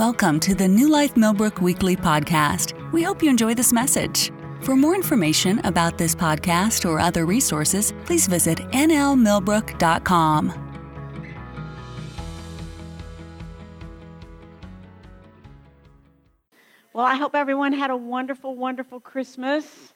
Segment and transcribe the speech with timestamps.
[0.00, 2.72] Welcome to the New Life Millbrook Weekly Podcast.
[2.90, 4.32] We hope you enjoy this message.
[4.62, 10.78] For more information about this podcast or other resources, please visit nlmillbrook.com.
[16.94, 19.92] Well, I hope everyone had a wonderful, wonderful Christmas.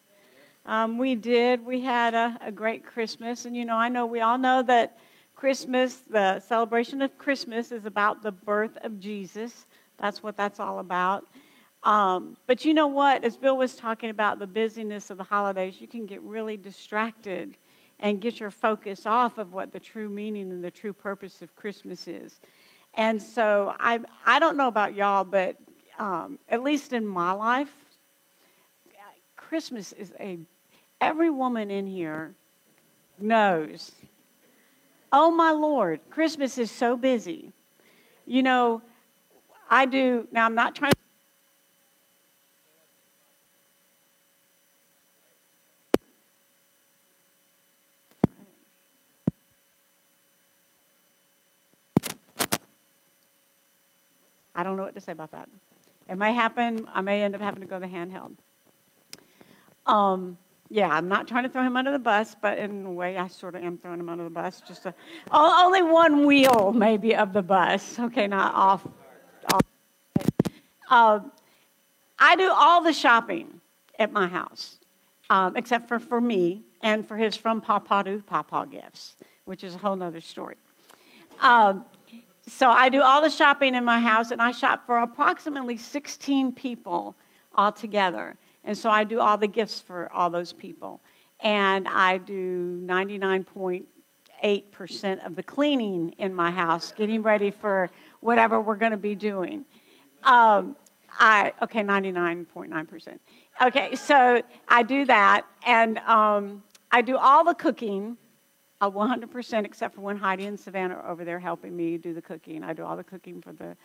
[0.67, 1.65] Um, we did.
[1.65, 3.47] We had a, a great Christmas.
[3.47, 4.99] And, you know, I know we all know that
[5.35, 9.65] Christmas, the celebration of Christmas, is about the birth of Jesus.
[9.99, 11.27] That's what that's all about.
[11.83, 13.25] Um, but you know what?
[13.25, 17.57] As Bill was talking about the busyness of the holidays, you can get really distracted
[18.01, 21.55] and get your focus off of what the true meaning and the true purpose of
[21.55, 22.41] Christmas is.
[22.95, 25.57] And so I, I don't know about y'all, but
[25.99, 27.73] um, at least in my life,
[29.37, 30.39] Christmas is a,
[31.01, 32.35] every woman in here
[33.19, 33.93] knows,
[35.13, 37.53] oh my Lord, Christmas is so busy.
[38.27, 38.83] You know,
[39.69, 40.99] I do, now I'm not trying to.
[54.57, 55.49] I don't know what to say about that.
[56.09, 56.87] It may happen.
[56.93, 58.37] I may end up having to go the handheld.
[59.87, 60.39] Um,
[60.71, 63.29] yeah, I'm not trying to throw him under the bus, but in a way, I
[63.29, 64.63] sort of am throwing him under the bus.
[64.67, 64.95] Just a,
[65.33, 67.99] only one wheel, maybe, of the bus.
[67.99, 68.87] Okay, not off.
[68.87, 69.04] off.
[70.91, 71.21] Uh,
[72.19, 73.61] I do all the shopping
[73.99, 74.79] at my house,
[75.31, 79.75] um, except for for me and for his from Papa to Papa gifts, which is
[79.75, 80.57] a whole other story.
[81.41, 81.85] Um,
[82.47, 86.53] so I do all the shopping in my house, and I shop for approximately 16
[86.53, 87.17] people
[87.57, 88.37] altogether.
[88.65, 91.01] And so I do all the gifts for all those people.
[91.41, 97.89] And I do 99.8% of the cleaning in my house, getting ready for
[98.21, 99.65] whatever we're going to be doing.
[100.25, 100.77] Um,
[101.19, 103.19] I okay, 99.9%.
[103.63, 108.17] Okay, so I do that, and um, I do all the cooking,
[108.81, 112.23] uh, 100%, except for when Heidi and Savannah are over there helping me do the
[112.23, 112.65] cooking.
[112.65, 113.77] I do all the cooking for the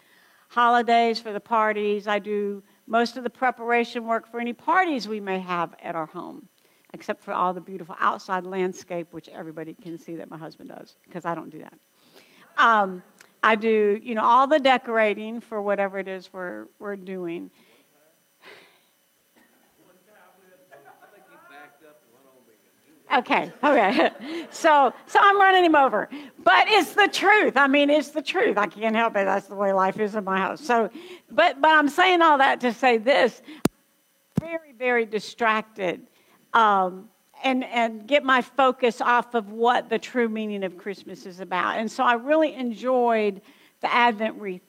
[0.48, 2.08] holidays, for the parties.
[2.08, 6.08] I do most of the preparation work for any parties we may have at our
[6.08, 6.48] home,
[6.94, 10.96] except for all the beautiful outside landscape, which everybody can see that my husband does,
[11.04, 11.74] because I don't do that.
[12.58, 13.04] Um,
[13.42, 17.52] I do, you know, all the decorating for whatever it is we're, we're doing.
[23.12, 24.12] Okay, okay.
[24.52, 26.10] So, so I'm running him over.
[26.44, 27.56] But it's the truth.
[27.56, 28.58] I mean, it's the truth.
[28.58, 29.26] I can't help it.
[29.26, 30.60] That's the way life is in my house.
[30.60, 30.90] So,
[31.30, 33.42] but, but I'm saying all that to say this
[34.40, 36.02] very, very distracted
[36.54, 37.10] um,
[37.44, 41.78] and, and get my focus off of what the true meaning of Christmas is about.
[41.78, 43.42] And so I really enjoyed
[43.82, 44.62] the Advent wreath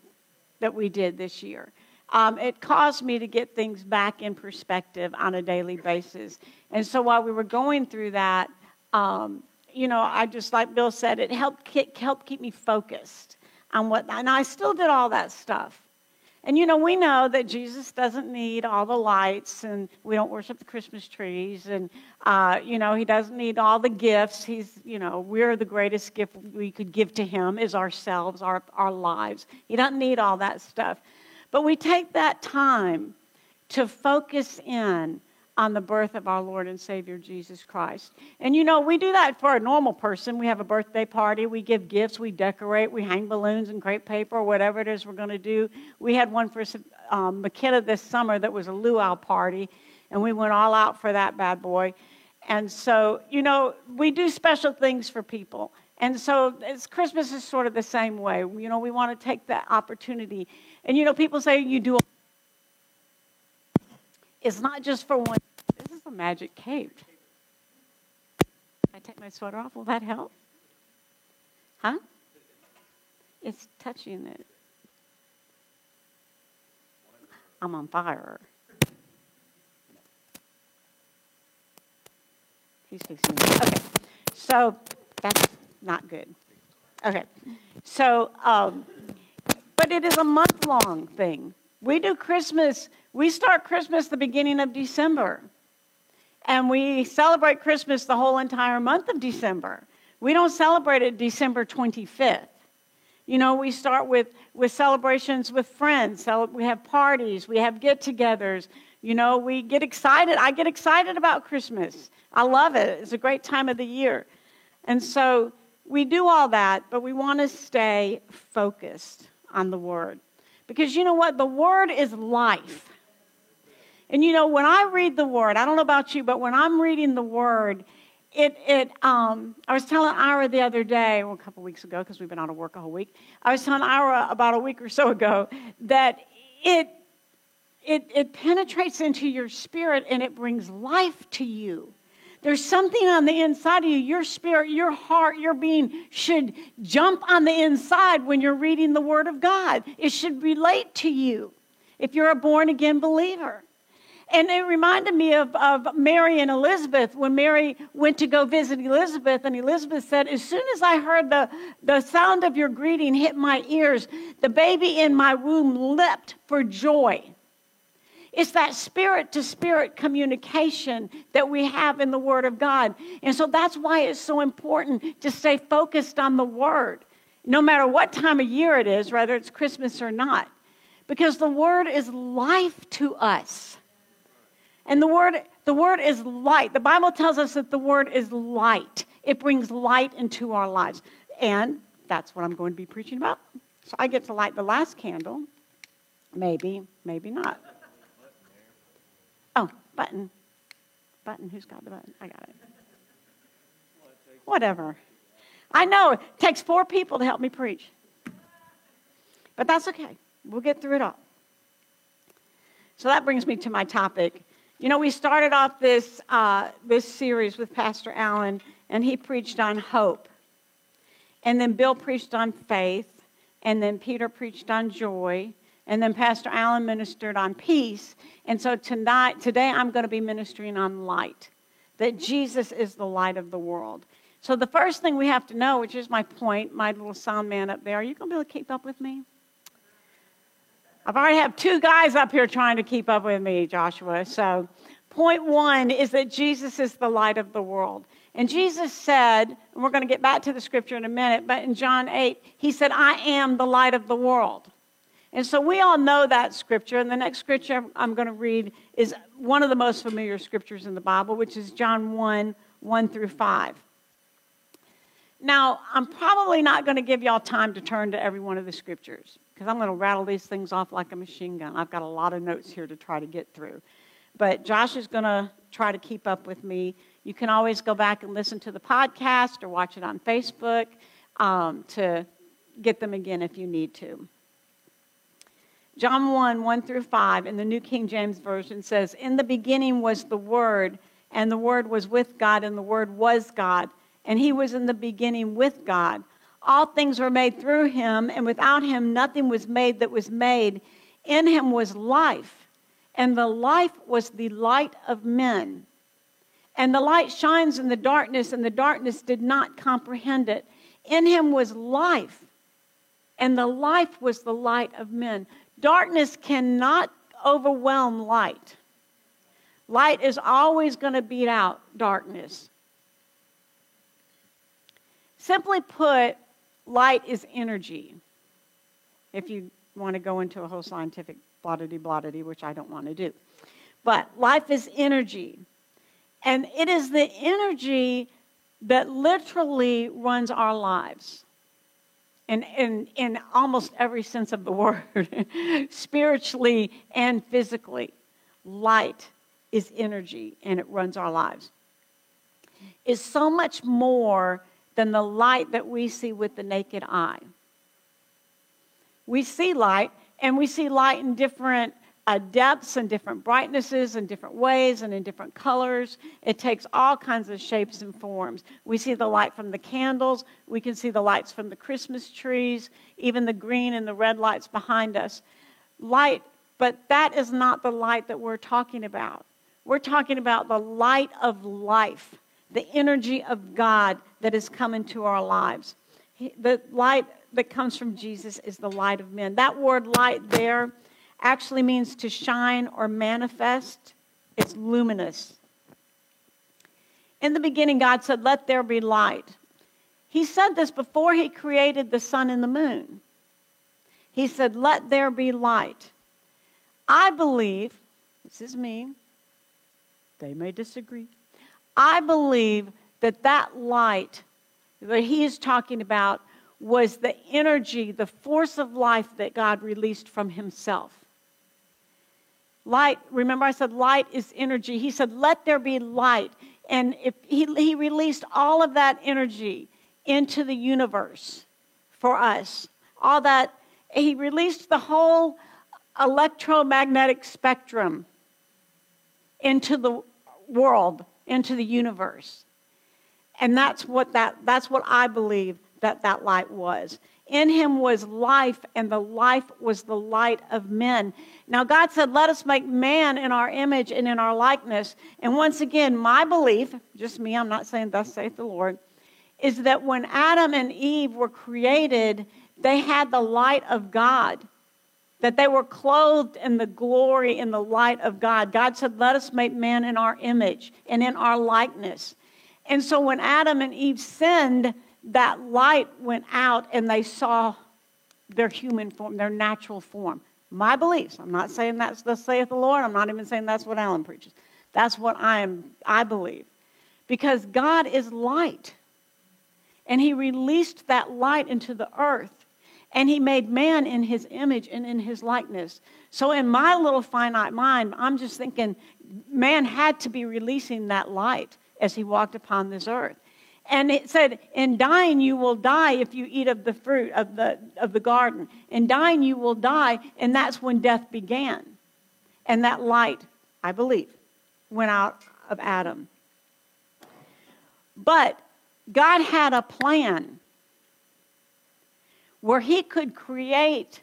[0.61, 1.73] that we did this year.
[2.13, 6.39] Um, it caused me to get things back in perspective on a daily basis.
[6.71, 8.51] And so while we were going through that,
[8.93, 13.37] um, you know, I just like Bill said, it helped keep, helped keep me focused
[13.73, 15.81] on what, and I still did all that stuff.
[16.43, 20.31] And you know, we know that Jesus doesn't need all the lights, and we don't
[20.31, 21.91] worship the Christmas trees, and
[22.25, 24.43] uh, you know, he doesn't need all the gifts.
[24.43, 28.63] He's, you know, we're the greatest gift we could give to him is ourselves, our
[28.73, 29.47] our lives.
[29.69, 31.03] He doesn't need all that stuff.
[31.51, 33.15] But we take that time
[33.71, 35.21] to focus in
[35.61, 38.13] on the birth of our Lord and Savior Jesus Christ.
[38.41, 40.39] And you know, we do that for a normal person.
[40.39, 44.07] We have a birthday party, we give gifts, we decorate, we hang balloons and crepe
[44.07, 45.69] paper, or whatever it is we're going to do.
[45.99, 46.65] We had one for
[47.11, 49.69] um, McKenna this summer that was a luau party,
[50.11, 51.93] and we went all out for that bad boy.
[52.49, 55.75] And so, you know, we do special things for people.
[55.99, 56.55] And so
[56.89, 58.39] Christmas is sort of the same way.
[58.39, 60.49] You know, we want to take that opportunity
[60.87, 61.97] and you know, people say you do.
[61.97, 62.03] It,
[64.41, 65.37] it's not just for one.
[66.11, 66.99] A magic cape.
[68.93, 69.77] I take my sweater off.
[69.77, 70.33] Will that help?
[71.79, 71.99] Huh?
[73.41, 74.45] It's touching it.
[77.63, 78.41] I'm on fire.
[82.91, 83.67] He's fixing it.
[83.67, 83.83] Okay.
[84.35, 84.75] So
[85.23, 85.47] that's
[85.81, 86.35] not good.
[87.07, 87.23] Okay.
[87.85, 88.85] So um,
[89.77, 91.55] but it is a month long thing.
[91.81, 95.41] We do Christmas, we start Christmas the beginning of December.
[96.47, 99.85] And we celebrate Christmas the whole entire month of December.
[100.21, 102.47] We don't celebrate it December 25th.
[103.27, 106.25] You know, we start with, with celebrations with friends.
[106.25, 108.69] So we have parties, we have get togethers.
[109.03, 110.37] You know, we get excited.
[110.37, 112.11] I get excited about Christmas.
[112.33, 113.01] I love it.
[113.01, 114.27] It's a great time of the year.
[114.85, 115.53] And so
[115.87, 120.21] we do all that, but we want to stay focused on the Word.
[120.67, 121.39] Because you know what?
[121.39, 122.90] The Word is life.
[124.11, 126.53] And you know, when I read the Word, I don't know about you, but when
[126.53, 127.85] I'm reading the Word,
[128.33, 131.99] it, it um, I was telling Ira the other day, well, a couple weeks ago,
[131.99, 133.15] because we've been out of work a whole week.
[133.43, 135.49] I was telling Ira about a week or so ago
[135.83, 136.19] that
[136.65, 136.89] it,
[137.87, 141.95] it, it penetrates into your spirit and it brings life to you.
[142.43, 147.23] There's something on the inside of you, your spirit, your heart, your being should jump
[147.29, 149.85] on the inside when you're reading the Word of God.
[149.99, 151.53] It should relate to you
[151.99, 153.63] if you're a born again believer.
[154.33, 158.79] And it reminded me of, of Mary and Elizabeth when Mary went to go visit
[158.79, 161.51] Elizabeth, and Elizabeth said, As soon as I heard the,
[161.83, 164.07] the sound of your greeting hit my ears,
[164.41, 167.25] the baby in my womb leapt for joy.
[168.33, 172.95] It's that spirit to spirit communication that we have in the Word of God.
[173.25, 177.05] And so that's why it's so important to stay focused on the Word,
[177.45, 180.49] no matter what time of year it is, whether it's Christmas or not,
[181.09, 183.77] because the Word is life to us.
[184.91, 186.73] And the Word, the Word is light.
[186.73, 191.01] The Bible tells us that the Word is light, it brings light into our lives.
[191.41, 191.79] And
[192.09, 193.39] that's what I'm going to be preaching about.
[193.85, 195.45] So I get to light the last candle.
[196.35, 197.61] Maybe, maybe not.
[199.55, 200.29] Oh, button.
[201.25, 201.49] Button.
[201.49, 202.13] Who's got the button?
[202.21, 202.57] I got it.
[204.45, 204.97] Whatever.
[205.71, 207.91] I know it takes four people to help me preach.
[209.55, 210.17] But that's okay.
[210.45, 211.19] We'll get through it all.
[212.97, 214.43] So that brings me to my topic.
[214.81, 219.61] You know, we started off this, uh, this series with Pastor Allen, and he preached
[219.61, 220.27] on hope.
[221.43, 223.07] And then Bill preached on faith.
[223.61, 225.53] And then Peter preached on joy.
[225.87, 228.17] And then Pastor Allen ministered on peace.
[228.47, 231.51] And so tonight, today I'm going to be ministering on light,
[231.99, 234.07] that Jesus is the light of the world.
[234.41, 237.51] So the first thing we have to know, which is my point, my little sound
[237.51, 239.25] man up there, are you going to be able to keep up with me?
[241.07, 244.25] I've already have two guys up here trying to keep up with me, Joshua.
[244.25, 244.69] So
[245.09, 248.07] point one is that Jesus is the light of the world.
[248.35, 251.47] And Jesus said, and we're going to get back to the scripture in a minute,
[251.47, 254.69] but in John 8, he said, I am the light of the world.
[255.33, 256.99] And so we all know that scripture.
[256.99, 260.87] And the next scripture I'm going to read is one of the most familiar scriptures
[260.87, 263.75] in the Bible, which is John 1 1 through 5.
[265.43, 268.65] Now, I'm probably not going to give y'all time to turn to every one of
[268.65, 271.77] the scriptures because I'm going to rattle these things off like a machine gun.
[271.77, 273.83] I've got a lot of notes here to try to get through.
[274.39, 276.95] But Josh is going to try to keep up with me.
[277.25, 280.87] You can always go back and listen to the podcast or watch it on Facebook
[281.37, 282.25] um, to
[282.81, 284.27] get them again if you need to.
[285.99, 290.01] John 1 1 through 5 in the New King James Version says, In the beginning
[290.01, 290.99] was the Word,
[291.33, 293.91] and the Word was with God, and the Word was God,
[294.25, 296.25] and He was in the beginning with God.
[296.63, 300.81] All things were made through Him, and without Him nothing was made that was made.
[301.25, 302.69] In Him was life,
[303.15, 305.87] and the life was the light of men.
[306.77, 310.67] And the light shines in the darkness, and the darkness did not comprehend it.
[311.05, 312.45] In Him was life,
[313.39, 315.47] and the life was the light of men.
[315.81, 317.11] Darkness cannot
[317.45, 318.77] overwhelm light.
[319.89, 322.71] Light is always going to beat out darkness.
[325.37, 326.37] Simply put,
[326.91, 328.17] light is energy.
[329.33, 333.07] If you want to go into a whole scientific blottity blottity, which I don't want
[333.07, 333.33] to do.
[334.03, 335.61] But life is energy.
[336.43, 338.31] And it is the energy
[338.83, 341.45] that literally runs our lives
[342.49, 345.47] in, in, in almost every sense of the word,
[345.91, 348.13] spiritually and physically.
[348.65, 349.29] Light
[349.71, 351.71] is energy and it runs our lives.
[353.05, 354.65] Is so much more
[355.01, 357.39] than the light that we see with the naked eye.
[359.25, 361.95] We see light, and we see light in different
[362.27, 366.19] uh, depths and different brightnesses and different ways and in different colors.
[366.43, 368.63] It takes all kinds of shapes and forms.
[368.85, 372.31] We see the light from the candles, we can see the lights from the Christmas
[372.31, 375.41] trees, even the green and the red lights behind us.
[375.99, 376.43] Light,
[376.77, 379.47] but that is not the light that we're talking about.
[379.87, 382.35] We're talking about the light of life,
[382.73, 385.97] the energy of God that has come into our lives.
[386.59, 389.57] The light that comes from Jesus is the light of men.
[389.57, 390.93] That word light there
[391.41, 394.15] actually means to shine or manifest,
[394.57, 395.55] it's luminous.
[397.41, 399.57] In the beginning, God said, Let there be light.
[400.29, 403.21] He said this before he created the sun and the moon.
[404.31, 406.11] He said, Let there be light.
[407.09, 407.93] I believe,
[408.45, 409.11] this is me,
[410.39, 411.29] they may disagree.
[412.03, 412.91] I believe
[413.21, 414.43] that that light
[415.03, 416.41] that he is talking about
[416.79, 421.13] was the energy, the force of life that God released from Himself.
[422.87, 424.99] Light, remember I said light is energy.
[424.99, 426.53] He said, let there be light.
[426.89, 429.91] And if he, he released all of that energy
[430.25, 431.67] into the universe
[432.09, 432.89] for us.
[433.21, 433.75] All that,
[434.11, 435.59] he released the whole
[436.19, 438.25] electromagnetic spectrum
[439.61, 440.23] into the
[440.67, 442.65] world, into the universe.
[443.61, 447.19] And that's what that that's what I believe that that light was.
[447.47, 451.35] In him was life, and the life was the light of men.
[451.67, 455.17] Now, God said, Let us make man in our image and in our likeness.
[455.41, 458.99] And once again, my belief, just me, I'm not saying thus saith the Lord,
[459.59, 462.47] is that when Adam and Eve were created,
[462.79, 464.67] they had the light of God,
[465.41, 468.73] that they were clothed in the glory and the light of God.
[468.73, 472.35] God said, Let us make man in our image and in our likeness.
[472.87, 474.95] And so when Adam and Eve sinned,
[475.25, 477.75] that light went out and they saw
[478.49, 480.41] their human form, their natural form.
[480.71, 481.39] My beliefs.
[481.39, 483.05] I'm not saying that's the saith the Lord.
[483.05, 484.53] I'm not even saying that's what Alan preaches.
[484.93, 486.67] That's what I am I believe.
[487.27, 488.95] Because God is light.
[490.07, 492.60] And he released that light into the earth.
[493.13, 496.01] And he made man in his image and in his likeness.
[496.31, 498.95] So in my little finite mind, I'm just thinking
[499.51, 503.37] man had to be releasing that light as he walked upon this earth.
[503.91, 507.57] And it said, In dying you will die if you eat of the fruit of
[507.57, 508.69] the, of the garden.
[508.89, 511.85] In dying you will die, and that's when death began.
[512.67, 513.45] And that light,
[513.83, 514.33] I believe,
[514.91, 516.29] went out of Adam.
[518.17, 518.61] But
[519.11, 520.60] God had a plan
[522.61, 524.23] where He could create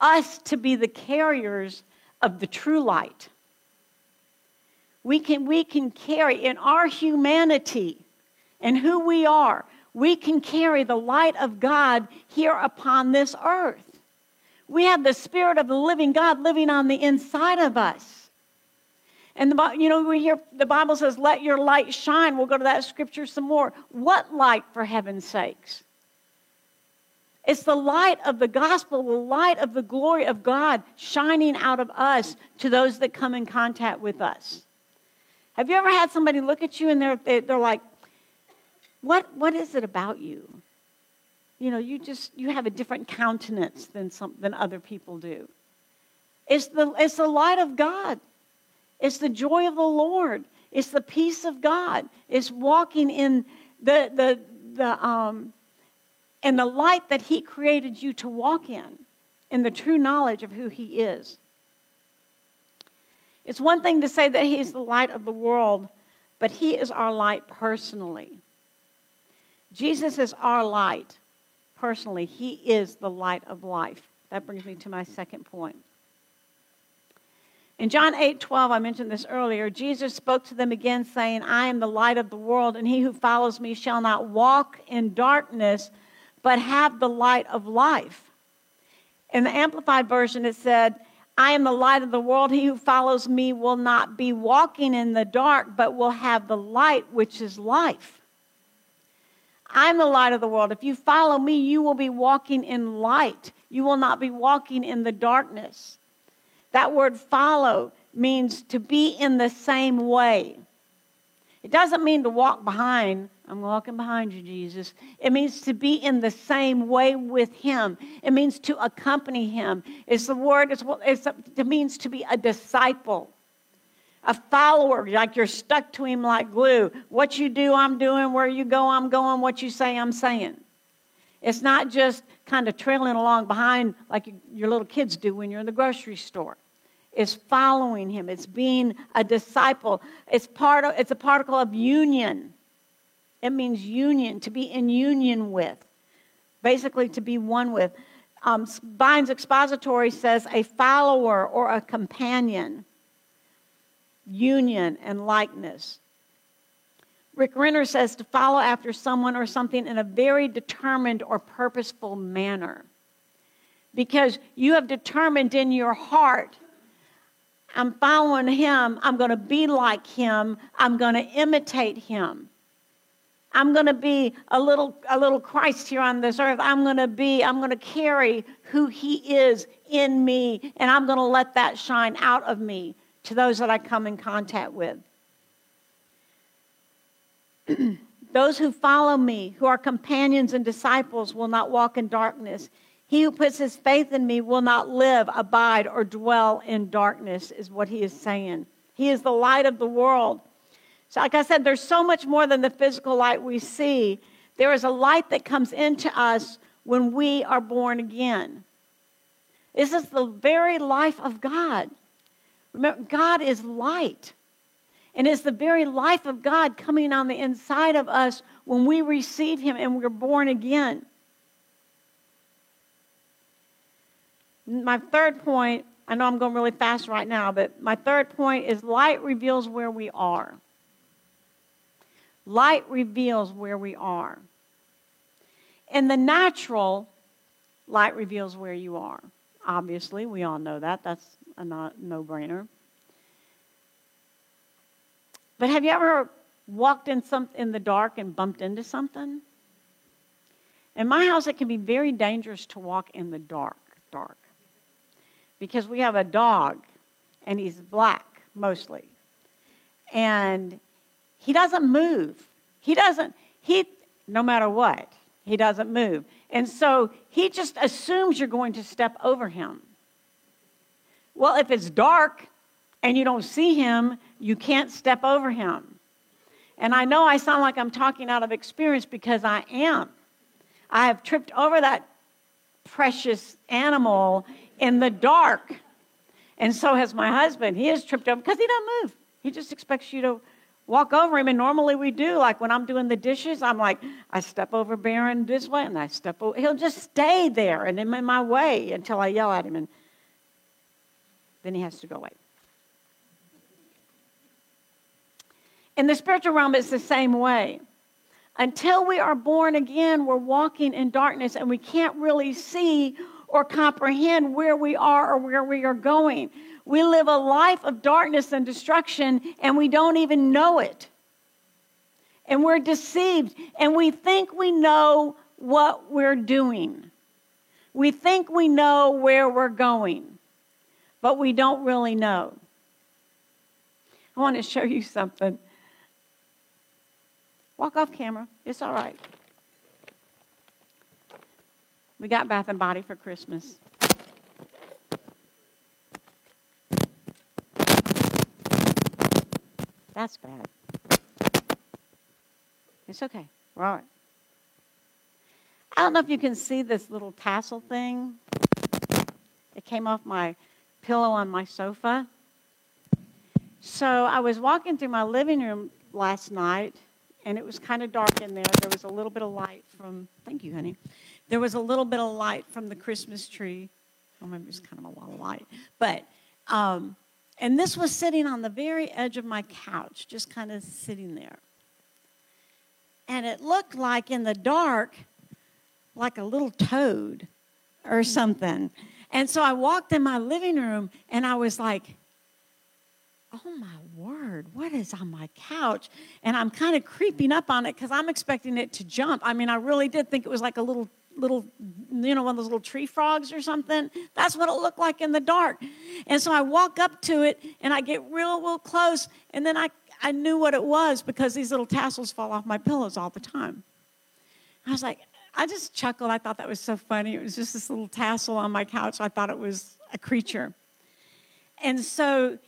[0.00, 1.82] us to be the carriers
[2.22, 3.28] of the true light.
[5.02, 7.98] We can, we can carry in our humanity
[8.60, 13.98] and who we are, we can carry the light of God here upon this earth.
[14.66, 18.30] We have the Spirit of the living God living on the inside of us.
[19.36, 22.56] And the, you know, we hear the Bible says, "Let your light shine." We'll go
[22.56, 23.72] to that scripture some more.
[23.90, 25.83] What light, for heaven's sakes?
[27.46, 31.78] It's the light of the gospel, the light of the glory of God shining out
[31.78, 34.62] of us to those that come in contact with us.
[35.52, 37.80] Have you ever had somebody look at you and they're, they're like,
[39.02, 40.62] what, what is it about you?
[41.58, 45.48] You know, you just, you have a different countenance than, some, than other people do.
[46.46, 48.18] It's the, it's the light of God.
[49.00, 50.44] It's the joy of the Lord.
[50.72, 52.08] It's the peace of God.
[52.28, 53.44] It's walking in
[53.82, 54.40] the, the,
[54.74, 55.52] the, um,
[56.44, 58.98] in the light that He created you to walk in,
[59.50, 61.38] in the true knowledge of who He is.
[63.44, 65.88] It's one thing to say that He is the light of the world,
[66.38, 68.38] but He is our light personally.
[69.72, 71.18] Jesus is our light.
[71.76, 74.02] Personally, He is the light of life.
[74.30, 75.76] That brings me to my second point.
[77.78, 81.66] In John 8 12, I mentioned this earlier, Jesus spoke to them again, saying, I
[81.66, 85.12] am the light of the world, and he who follows me shall not walk in
[85.12, 85.90] darkness,
[86.44, 88.30] but have the light of life.
[89.32, 90.94] In the Amplified Version, it said,
[91.36, 92.52] I am the light of the world.
[92.52, 96.56] He who follows me will not be walking in the dark, but will have the
[96.56, 98.20] light, which is life.
[99.68, 100.70] I'm the light of the world.
[100.70, 103.50] If you follow me, you will be walking in light.
[103.70, 105.98] You will not be walking in the darkness.
[106.72, 110.58] That word follow means to be in the same way.
[111.62, 113.30] It doesn't mean to walk behind.
[113.46, 114.94] I'm walking behind you, Jesus.
[115.18, 117.98] It means to be in the same way with Him.
[118.22, 119.82] It means to accompany Him.
[120.06, 123.34] It's the word, it's, it's, it means to be a disciple
[124.26, 126.90] a follower, like you're stuck to him like glue.
[127.08, 128.32] What you do, I'm doing.
[128.32, 129.40] Where you go, I'm going.
[129.40, 130.56] What you say, I'm saying.
[131.42, 135.60] It's not just kind of trailing along behind like your little kids do when you're
[135.60, 136.56] in the grocery store.
[137.12, 138.28] It's following him.
[138.28, 140.02] It's being a disciple.
[140.32, 142.53] It's part of, it's a particle of union.
[143.44, 145.78] It means union, to be in union with.
[146.62, 147.92] Basically, to be one with.
[148.42, 152.84] Um, Vine's expository says a follower or a companion
[154.26, 156.00] union, and likeness.
[157.34, 162.16] Rick Renner says to follow after someone or something in a very determined or purposeful
[162.16, 162.84] manner.
[163.94, 166.56] Because you have determined in your heart,
[167.74, 172.48] I'm following him, I'm going to be like him, I'm going to imitate him.
[173.54, 176.58] I'm going to be a little, a little Christ here on this earth.
[176.60, 181.06] I'm going to be, I'm going to carry who he is in me, and I'm
[181.06, 184.72] going to let that shine out of me to those that I come in contact
[184.72, 184.98] with.
[188.32, 192.68] Those who follow me, who are companions and disciples, will not walk in darkness.
[193.06, 197.52] He who puts his faith in me will not live, abide, or dwell in darkness,
[197.52, 198.66] is what he is saying.
[198.94, 200.40] He is the light of the world.
[201.08, 204.20] So, like I said, there's so much more than the physical light we see.
[204.56, 208.64] There is a light that comes into us when we are born again.
[209.74, 211.90] This is the very life of God.
[212.72, 214.32] Remember, God is light.
[215.14, 219.02] And it's the very life of God coming on the inside of us when we
[219.02, 221.06] receive Him and we're born again.
[224.66, 228.66] My third point, I know I'm going really fast right now, but my third point
[228.66, 230.58] is light reveals where we are.
[232.46, 234.38] Light reveals where we are.
[235.92, 237.08] In the natural,
[237.86, 239.22] light reveals where you are.
[239.66, 241.02] Obviously, we all know that.
[241.02, 241.24] That's
[241.56, 242.66] a no brainer.
[245.58, 246.30] But have you ever
[246.66, 249.40] walked in, some, in the dark and bumped into something?
[250.96, 253.76] In my house, it can be very dangerous to walk in the dark,
[254.10, 254.38] dark.
[255.58, 256.84] Because we have a dog,
[257.46, 259.08] and he's black mostly.
[260.12, 260.78] And
[261.44, 262.48] he doesn't move.
[262.80, 263.84] He doesn't, he,
[264.26, 265.12] no matter what,
[265.44, 266.24] he doesn't move.
[266.48, 269.82] And so he just assumes you're going to step over him.
[271.34, 272.46] Well, if it's dark
[273.02, 275.96] and you don't see him, you can't step over him.
[276.78, 280.08] And I know I sound like I'm talking out of experience because I am.
[280.88, 282.08] I have tripped over that
[282.84, 284.46] precious animal
[284.78, 285.74] in the dark.
[286.56, 287.76] And so has my husband.
[287.76, 289.16] He has tripped over because he doesn't move.
[289.42, 290.40] He just expects you to
[290.86, 291.48] walk over him.
[291.48, 292.38] And normally we do.
[292.38, 295.98] Like when I'm doing the dishes, I'm like, I step over Baron this way and
[295.98, 296.58] I step over.
[296.58, 299.76] He'll just stay there and I'm in my way until I yell at him.
[299.76, 299.88] And
[301.62, 302.30] then he has to go away.
[305.96, 307.80] In the spiritual realm, it's the same way.
[308.56, 313.16] Until we are born again, we're walking in darkness and we can't really see
[313.48, 316.50] or comprehend where we are or where we are going.
[316.84, 321.08] We live a life of darkness and destruction and we don't even know it.
[322.46, 327.10] And we're deceived and we think we know what we're doing.
[327.94, 330.38] We think we know where we're going,
[331.22, 332.52] but we don't really know.
[334.36, 335.58] I want to show you something.
[337.76, 338.46] Walk off camera.
[338.64, 339.18] It's all right.
[342.18, 343.78] We got Bath and Body for Christmas.
[350.14, 350.68] That's bad.
[353.08, 353.48] It's okay.
[353.74, 354.04] Right.
[355.96, 358.34] I don't know if you can see this little tassel thing.
[359.74, 360.54] It came off my
[361.02, 362.26] pillow on my sofa.
[363.80, 366.96] So I was walking through my living room last night
[367.44, 368.64] and it was kind of dark in there.
[368.80, 370.96] There was a little bit of light from, thank you, honey.
[371.48, 373.90] There was a little bit of light from the Christmas tree.
[374.40, 375.66] I remember it was kind of a lot of light.
[375.98, 376.24] But,
[376.68, 377.16] um,
[377.64, 381.34] and this was sitting on the very edge of my couch, just kind of sitting
[381.34, 381.60] there.
[383.26, 385.16] And it looked like in the dark,
[386.14, 387.48] like a little toad
[388.04, 388.90] or something.
[389.30, 392.16] And so I walked in my living room and I was like,
[393.54, 396.10] oh my word, what is on my couch?
[396.42, 399.40] And I'm kind of creeping up on it because I'm expecting it to jump.
[399.42, 401.66] I mean, I really did think it was like a little, little,
[402.10, 404.10] you know, one of those little tree frogs or something.
[404.34, 405.82] That's what it looked like in the dark.
[406.26, 409.28] And so I walk up to it and I get real, real close.
[409.50, 409.90] And then I,
[410.22, 413.40] I knew what it was because these little tassels fall off my pillows all the
[413.40, 413.82] time.
[414.86, 415.18] I was like,
[415.54, 416.30] I just chuckled.
[416.30, 417.34] I thought that was so funny.
[417.34, 419.20] It was just this little tassel on my couch.
[419.20, 420.74] I thought it was a creature.
[421.82, 422.58] And so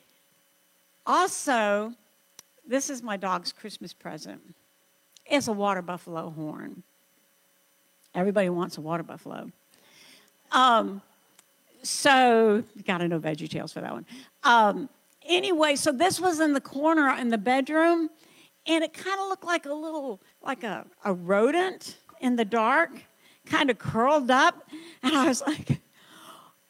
[1.06, 1.92] also,
[2.66, 4.40] this is my dog's Christmas present.
[5.24, 6.82] It's a water buffalo horn.
[8.16, 9.52] Everybody wants a water buffalo.
[10.50, 11.02] Um,
[11.82, 14.06] so, you got to know Veggie Tales for that one.
[14.42, 14.88] Um,
[15.28, 18.08] anyway, so this was in the corner in the bedroom,
[18.66, 22.90] and it kind of looked like a little, like a, a rodent in the dark,
[23.44, 24.68] kind of curled up.
[25.02, 25.80] And I was like,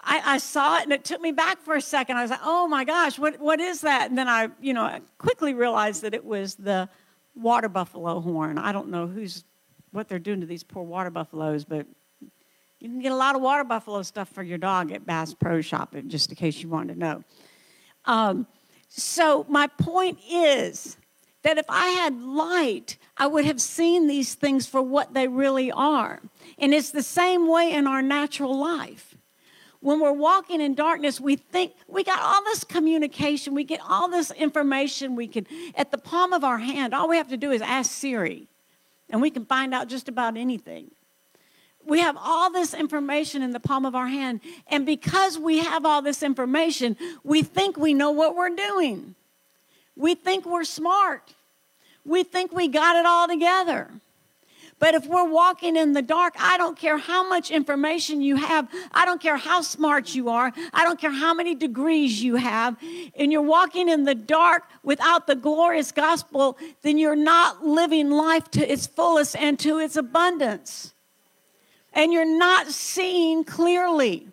[0.01, 2.17] I, I, saw it and it took me back for a second.
[2.17, 4.09] I was like, oh my gosh, what, what is that?
[4.09, 6.89] And then I, you know, I quickly realized that it was the
[7.35, 8.59] water buffalo horn.
[8.59, 9.45] I don't know who's,
[9.97, 11.87] what they're doing to these poor water buffaloes, but
[12.79, 15.61] you can get a lot of water buffalo stuff for your dog at Bass Pro
[15.61, 17.25] Shop, just in case you wanted to know.
[18.05, 18.47] Um,
[18.89, 20.97] so my point is
[21.43, 25.73] that if I had light, I would have seen these things for what they really
[25.73, 26.21] are.
[26.59, 29.17] And it's the same way in our natural life
[29.81, 34.09] when we're walking in darkness, we think we got all this communication, we get all
[34.09, 36.93] this information we can at the palm of our hand.
[36.93, 38.49] All we have to do is ask Siri.
[39.11, 40.91] And we can find out just about anything.
[41.85, 45.87] We have all this information in the palm of our hand, and because we have
[45.87, 49.15] all this information, we think we know what we're doing.
[49.95, 51.35] We think we're smart.
[52.05, 53.91] We think we got it all together.
[54.79, 58.69] But if we're walking in the dark, I don't care how much information you have.
[58.93, 60.53] I don't care how smart you are.
[60.75, 62.77] I don't care how many degrees you have.
[63.19, 68.51] And you're walking in the dark without the glorious gospel, then you're not living life
[68.53, 70.93] to its fullest and to its abundance.
[71.95, 74.29] And you're not seeing clearly.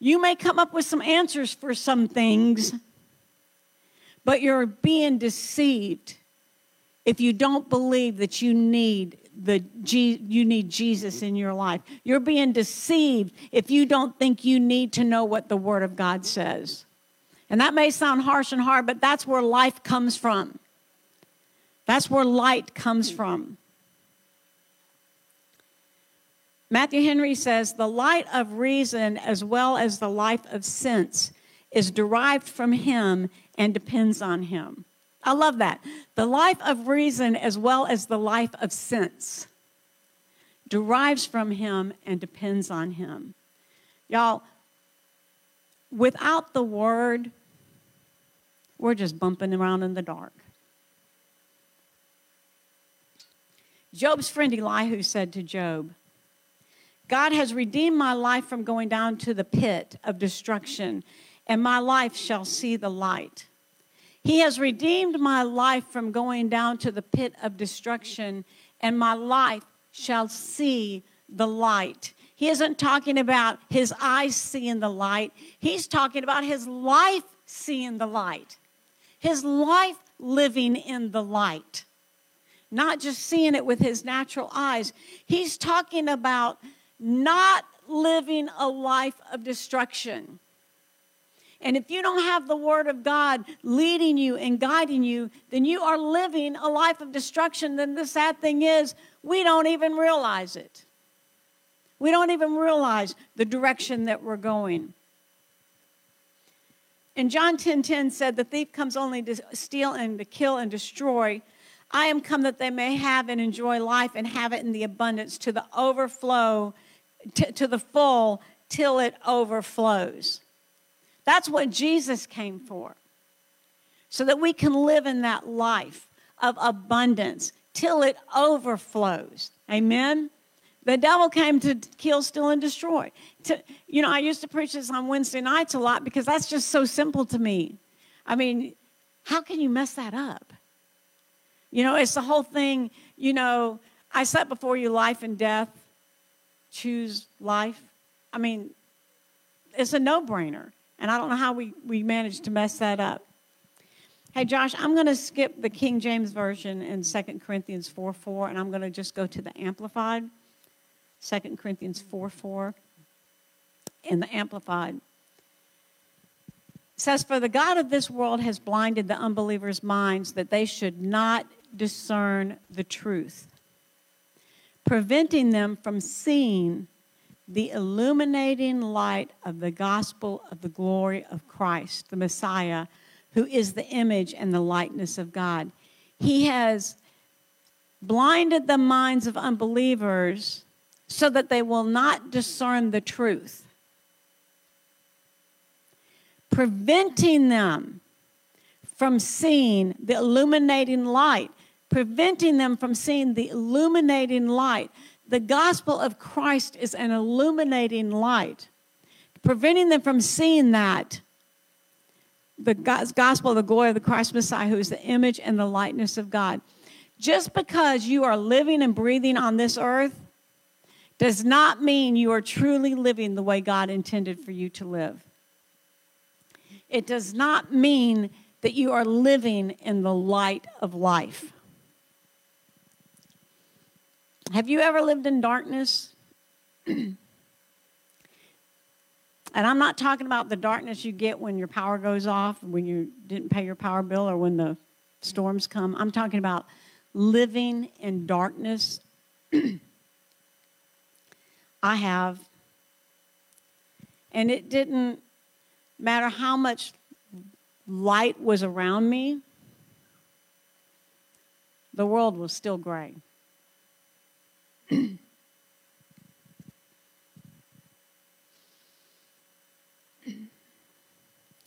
[0.00, 2.72] You may come up with some answers for some things,
[4.24, 6.16] but you're being deceived
[7.04, 11.80] if you don't believe that you need the you need Jesus in your life.
[12.04, 15.96] You're being deceived if you don't think you need to know what the word of
[15.96, 16.84] God says.
[17.48, 20.58] And that may sound harsh and hard, but that's where life comes from.
[21.86, 23.58] That's where light comes from.
[26.70, 31.32] Matthew Henry says the light of reason as well as the life of sense
[31.70, 34.86] is derived from him and depends on him.
[35.24, 35.84] I love that.
[36.14, 39.46] The life of reason as well as the life of sense
[40.68, 43.34] derives from him and depends on him.
[44.08, 44.42] Y'all,
[45.90, 47.30] without the word,
[48.78, 50.32] we're just bumping around in the dark.
[53.94, 55.92] Job's friend Elihu said to Job,
[57.08, 61.04] God has redeemed my life from going down to the pit of destruction,
[61.46, 63.46] and my life shall see the light.
[64.24, 68.44] He has redeemed my life from going down to the pit of destruction,
[68.80, 72.14] and my life shall see the light.
[72.34, 77.98] He isn't talking about his eyes seeing the light, he's talking about his life seeing
[77.98, 78.58] the light,
[79.18, 81.84] his life living in the light,
[82.70, 84.92] not just seeing it with his natural eyes.
[85.26, 86.58] He's talking about
[86.98, 90.38] not living a life of destruction.
[91.62, 95.64] And if you don't have the Word of God leading you and guiding you, then
[95.64, 97.76] you are living a life of destruction.
[97.76, 100.84] Then the sad thing is, we don't even realize it.
[101.98, 104.92] We don't even realize the direction that we're going.
[107.14, 110.56] And John 10:10 10, 10 said, The thief comes only to steal and to kill
[110.56, 111.42] and destroy.
[111.92, 114.82] I am come that they may have and enjoy life and have it in the
[114.82, 116.74] abundance to the overflow,
[117.34, 120.40] to, to the full, till it overflows.
[121.24, 122.96] That's what Jesus came for.
[124.08, 126.08] So that we can live in that life
[126.40, 129.50] of abundance till it overflows.
[129.70, 130.30] Amen?
[130.84, 133.12] The devil came to kill, steal, and destroy.
[133.44, 136.50] To, you know, I used to preach this on Wednesday nights a lot because that's
[136.50, 137.78] just so simple to me.
[138.26, 138.74] I mean,
[139.24, 140.52] how can you mess that up?
[141.70, 143.80] You know, it's the whole thing, you know,
[144.12, 145.70] I set before you life and death.
[146.70, 147.80] Choose life.
[148.32, 148.70] I mean,
[149.76, 150.72] it's a no brainer.
[151.02, 153.26] And I don't know how we, we managed to mess that up.
[154.34, 158.48] Hey, Josh, I'm going to skip the King James Version in 2 Corinthians 4 4,
[158.48, 160.22] and I'm going to just go to the Amplified.
[161.20, 162.74] 2 Corinthians 4 4
[164.04, 164.94] in the Amplified.
[164.94, 165.02] It
[166.96, 171.02] says, For the God of this world has blinded the unbelievers' minds that they should
[171.02, 173.48] not discern the truth,
[174.84, 176.86] preventing them from seeing
[177.48, 182.86] the illuminating light of the gospel of the glory of Christ, the Messiah,
[183.32, 185.70] who is the image and the likeness of God.
[186.18, 186.96] He has
[188.00, 190.64] blinded the minds of unbelievers
[191.06, 193.66] so that they will not discern the truth,
[196.50, 198.00] preventing them
[198.96, 201.50] from seeing the illuminating light,
[201.88, 204.90] preventing them from seeing the illuminating light
[205.28, 208.68] the gospel of Christ is an illuminating light,
[209.42, 211.20] preventing them from seeing that.
[212.58, 215.66] The gospel of the glory of the Christ Messiah, who is the image and the
[215.66, 216.60] likeness of God.
[217.18, 220.20] Just because you are living and breathing on this earth
[221.18, 225.24] does not mean you are truly living the way God intended for you to live.
[226.88, 228.30] It does not mean
[228.60, 231.52] that you are living in the light of life.
[234.52, 236.14] Have you ever lived in darkness?
[236.86, 237.16] and
[239.54, 243.10] I'm not talking about the darkness you get when your power goes off, when you
[243.26, 244.76] didn't pay your power bill, or when the
[245.22, 245.96] storms come.
[245.98, 246.66] I'm talking about
[247.14, 249.00] living in darkness.
[251.82, 252.38] I have.
[254.32, 255.20] And it didn't
[255.98, 256.92] matter how much
[257.86, 259.40] light was around me,
[261.94, 263.16] the world was still gray.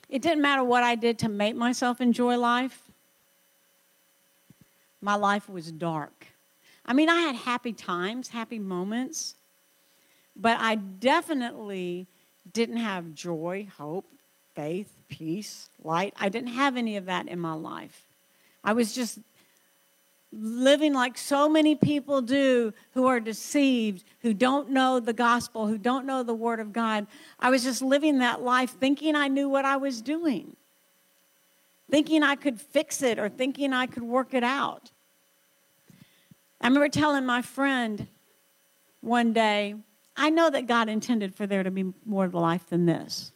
[0.09, 2.81] It didn't matter what I did to make myself enjoy life,
[5.01, 6.27] my life was dark.
[6.85, 9.35] I mean, I had happy times, happy moments,
[10.35, 12.07] but I definitely
[12.53, 14.05] didn't have joy, hope,
[14.55, 16.13] faith, peace, light.
[16.17, 18.05] I didn't have any of that in my life.
[18.63, 19.19] I was just
[20.37, 25.77] living like so many people do who are deceived, who don't know the gospel, who
[25.77, 27.07] don't know the word of God.
[27.39, 30.55] I was just living that life thinking I knew what I was doing,
[31.89, 34.91] thinking I could fix it or thinking I could work it out.
[36.59, 38.07] I remember telling my friend
[39.01, 39.75] one day,
[40.17, 43.31] I know that God intended for there to be more to life than this.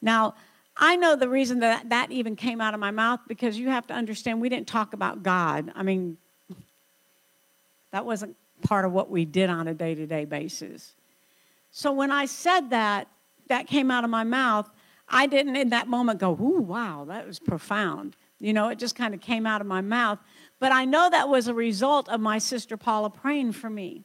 [0.00, 0.34] Now,
[0.76, 3.86] I know the reason that that even came out of my mouth because you have
[3.86, 5.72] to understand we didn't talk about God.
[5.74, 6.18] I mean,
[7.92, 10.94] that wasn't part of what we did on a day to day basis.
[11.70, 13.08] So when I said that,
[13.48, 14.70] that came out of my mouth,
[15.08, 18.16] I didn't in that moment go, ooh, wow, that was profound.
[18.40, 20.18] You know, it just kind of came out of my mouth.
[20.58, 24.04] But I know that was a result of my sister Paula praying for me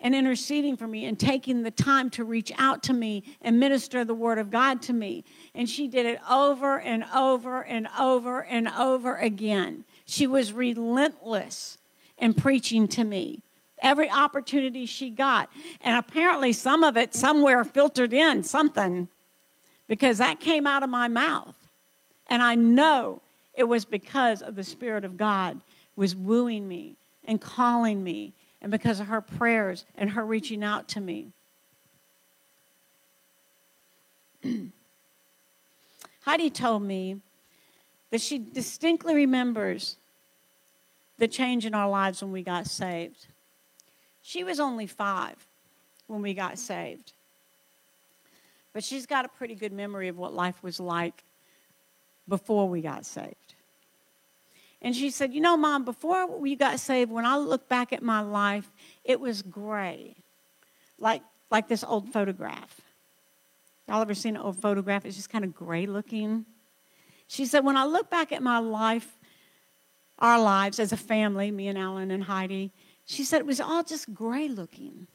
[0.00, 4.04] and interceding for me and taking the time to reach out to me and minister
[4.04, 5.24] the word of God to me.
[5.54, 9.84] And she did it over and over and over and over again.
[10.06, 11.78] She was relentless
[12.18, 13.42] in preaching to me
[13.82, 15.50] every opportunity she got.
[15.80, 19.08] And apparently, some of it somewhere filtered in something
[19.88, 21.54] because that came out of my mouth.
[22.28, 23.22] And I know
[23.54, 25.60] it was because of the Spirit of God
[25.96, 28.32] was wooing me and calling me
[28.62, 31.32] and because of her prayers and her reaching out to me.
[36.22, 37.20] Heidi told me
[38.10, 39.96] that she distinctly remembers
[41.18, 43.26] the change in our lives when we got saved.
[44.22, 45.36] She was only five
[46.06, 47.12] when we got saved.
[48.72, 51.24] But she's got a pretty good memory of what life was like
[52.28, 53.54] before we got saved.
[54.82, 58.02] And she said, You know, Mom, before we got saved, when I look back at
[58.02, 58.70] my life,
[59.04, 60.16] it was gray,
[60.98, 62.80] like, like this old photograph.
[63.88, 65.04] Y'all ever seen an old photograph?
[65.04, 66.46] It's just kind of gray looking.
[67.26, 69.18] She said, When I look back at my life,
[70.18, 72.72] our lives as a family, me and Alan and Heidi,
[73.04, 75.06] she said it was all just gray looking.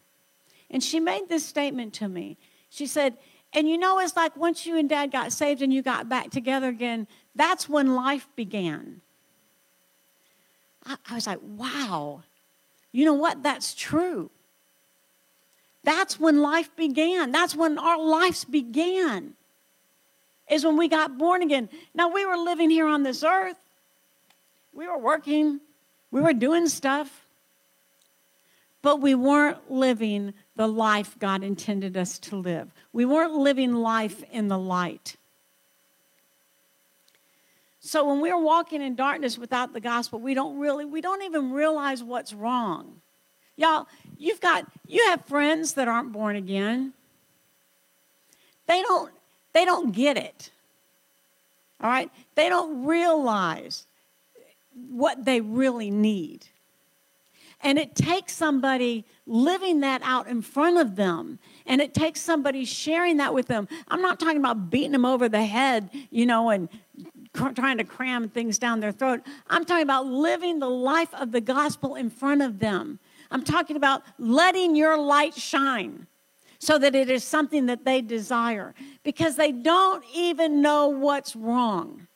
[0.70, 2.38] And she made this statement to me.
[2.70, 3.18] She said,
[3.54, 6.32] and you know, it's like once you and dad got saved and you got back
[6.32, 9.02] together again, that's when life began.
[10.86, 12.24] I, was like, wow,
[12.92, 13.44] you know what?
[13.44, 14.30] That's true.
[15.84, 17.32] That's when life began.
[17.32, 19.34] That's when our lives began,
[20.50, 21.70] is when we got born again.
[21.94, 23.58] Now, we were living here on this earth,
[24.74, 25.60] we were working,
[26.12, 27.26] we were doing stuff,
[28.82, 32.72] but we weren't living the life God intended us to live.
[32.94, 35.16] We weren't living life in the light.
[37.86, 41.52] So when we're walking in darkness without the gospel, we don't really, we don't even
[41.52, 43.00] realize what's wrong.
[43.58, 46.94] Y'all, you've got, you have friends that aren't born again.
[48.66, 49.14] They don't,
[49.54, 50.50] they don't get it.
[51.80, 52.10] All right?
[52.34, 53.86] They don't realize
[54.90, 56.48] what they really need.
[57.62, 61.38] And it takes somebody living that out in front of them.
[61.68, 63.68] And it takes somebody sharing that with them.
[63.88, 66.68] I'm not talking about beating them over the head, you know, and
[67.36, 69.22] trying to cram things down their throat.
[69.50, 73.00] I'm talking about living the life of the gospel in front of them.
[73.32, 76.08] I'm talking about letting your light shine
[76.60, 82.08] so that it is something that they desire because they don't even know what's wrong.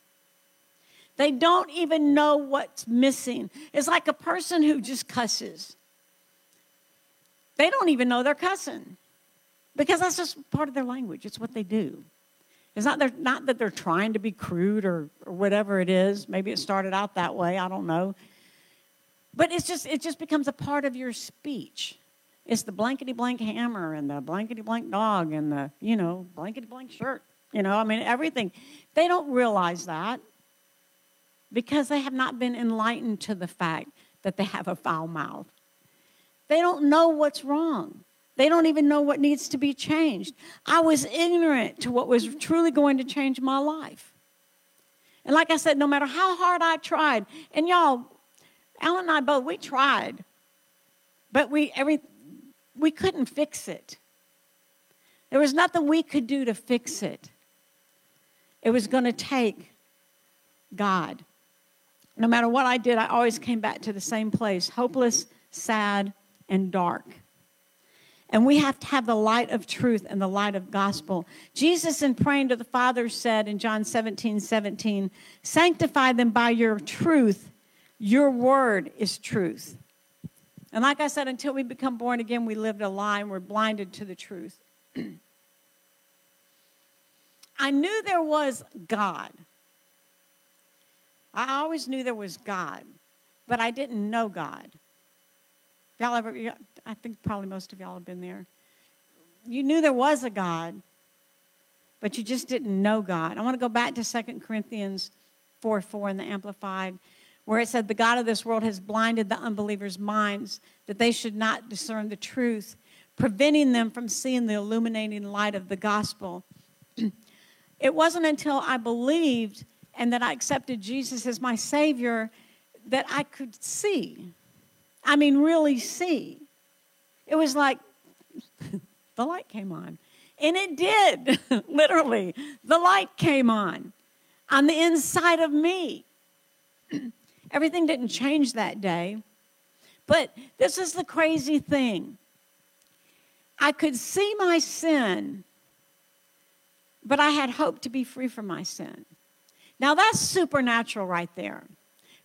[1.17, 3.49] They don't even know what's missing.
[3.73, 5.75] It's like a person who just cusses.
[7.57, 8.95] They don't even know they're cussing
[9.75, 12.03] because that's just part of their language, it's what they do.
[12.75, 16.29] It's not, they're, not that they're trying to be crude or, or whatever it is.
[16.29, 17.57] Maybe it started out that way.
[17.57, 18.15] I don't know.
[19.33, 21.97] But it's just, it just becomes a part of your speech.
[22.45, 26.67] It's the blankety blank hammer and the blankety blank dog and the, you know, blankety
[26.67, 27.23] blank shirt.
[27.51, 28.51] You know, I mean, everything.
[28.93, 30.19] They don't realize that
[31.51, 33.89] because they have not been enlightened to the fact
[34.21, 35.47] that they have a foul mouth.
[36.47, 38.03] They don't know what's wrong.
[38.39, 40.33] They don't even know what needs to be changed.
[40.65, 44.13] I was ignorant to what was truly going to change my life.
[45.25, 48.05] And like I said, no matter how hard I tried, and y'all,
[48.79, 50.23] Alan and I both, we tried,
[51.33, 51.99] but we every
[52.75, 53.97] we couldn't fix it.
[55.31, 57.29] There was nothing we could do to fix it.
[58.61, 59.73] It was going to take
[60.73, 61.25] God
[62.19, 66.13] no matter what I did, I always came back to the same place hopeless, sad,
[66.49, 67.05] and dark.
[68.31, 71.25] And we have to have the light of truth and the light of gospel.
[71.55, 75.09] Jesus, in praying to the Father, said in John 17 17,
[75.41, 77.51] Sanctify them by your truth.
[77.97, 79.77] Your word is truth.
[80.71, 83.39] And like I said, until we become born again, we lived a lie and we're
[83.39, 84.59] blinded to the truth.
[87.59, 89.31] I knew there was God.
[91.33, 92.83] I always knew there was God,
[93.47, 94.69] but I didn't know God.
[95.99, 96.33] Y'all ever,
[96.85, 98.45] I think probably most of y'all have been there.
[99.45, 100.81] You knew there was a God,
[101.99, 103.37] but you just didn't know God.
[103.37, 105.11] I want to go back to 2 Corinthians
[105.61, 106.97] 4 4 in the Amplified,
[107.43, 111.11] where it said, The God of this world has blinded the unbelievers' minds that they
[111.11, 112.77] should not discern the truth,
[113.17, 116.45] preventing them from seeing the illuminating light of the gospel.
[117.79, 122.31] it wasn't until I believed and that I accepted Jesus as my Savior
[122.85, 124.33] that I could see.
[125.09, 126.39] I mean, really see.
[127.25, 127.79] It was like
[129.15, 129.97] the light came on.
[130.39, 132.35] And it did, literally.
[132.63, 133.91] The light came on
[134.51, 136.05] on the inside of me.
[137.51, 139.23] Everything didn't change that day.
[140.05, 142.19] But this is the crazy thing.
[143.57, 145.43] I could see my sin,
[147.03, 149.05] but I had hope to be free from my sin.
[149.79, 151.63] Now, that's supernatural right there.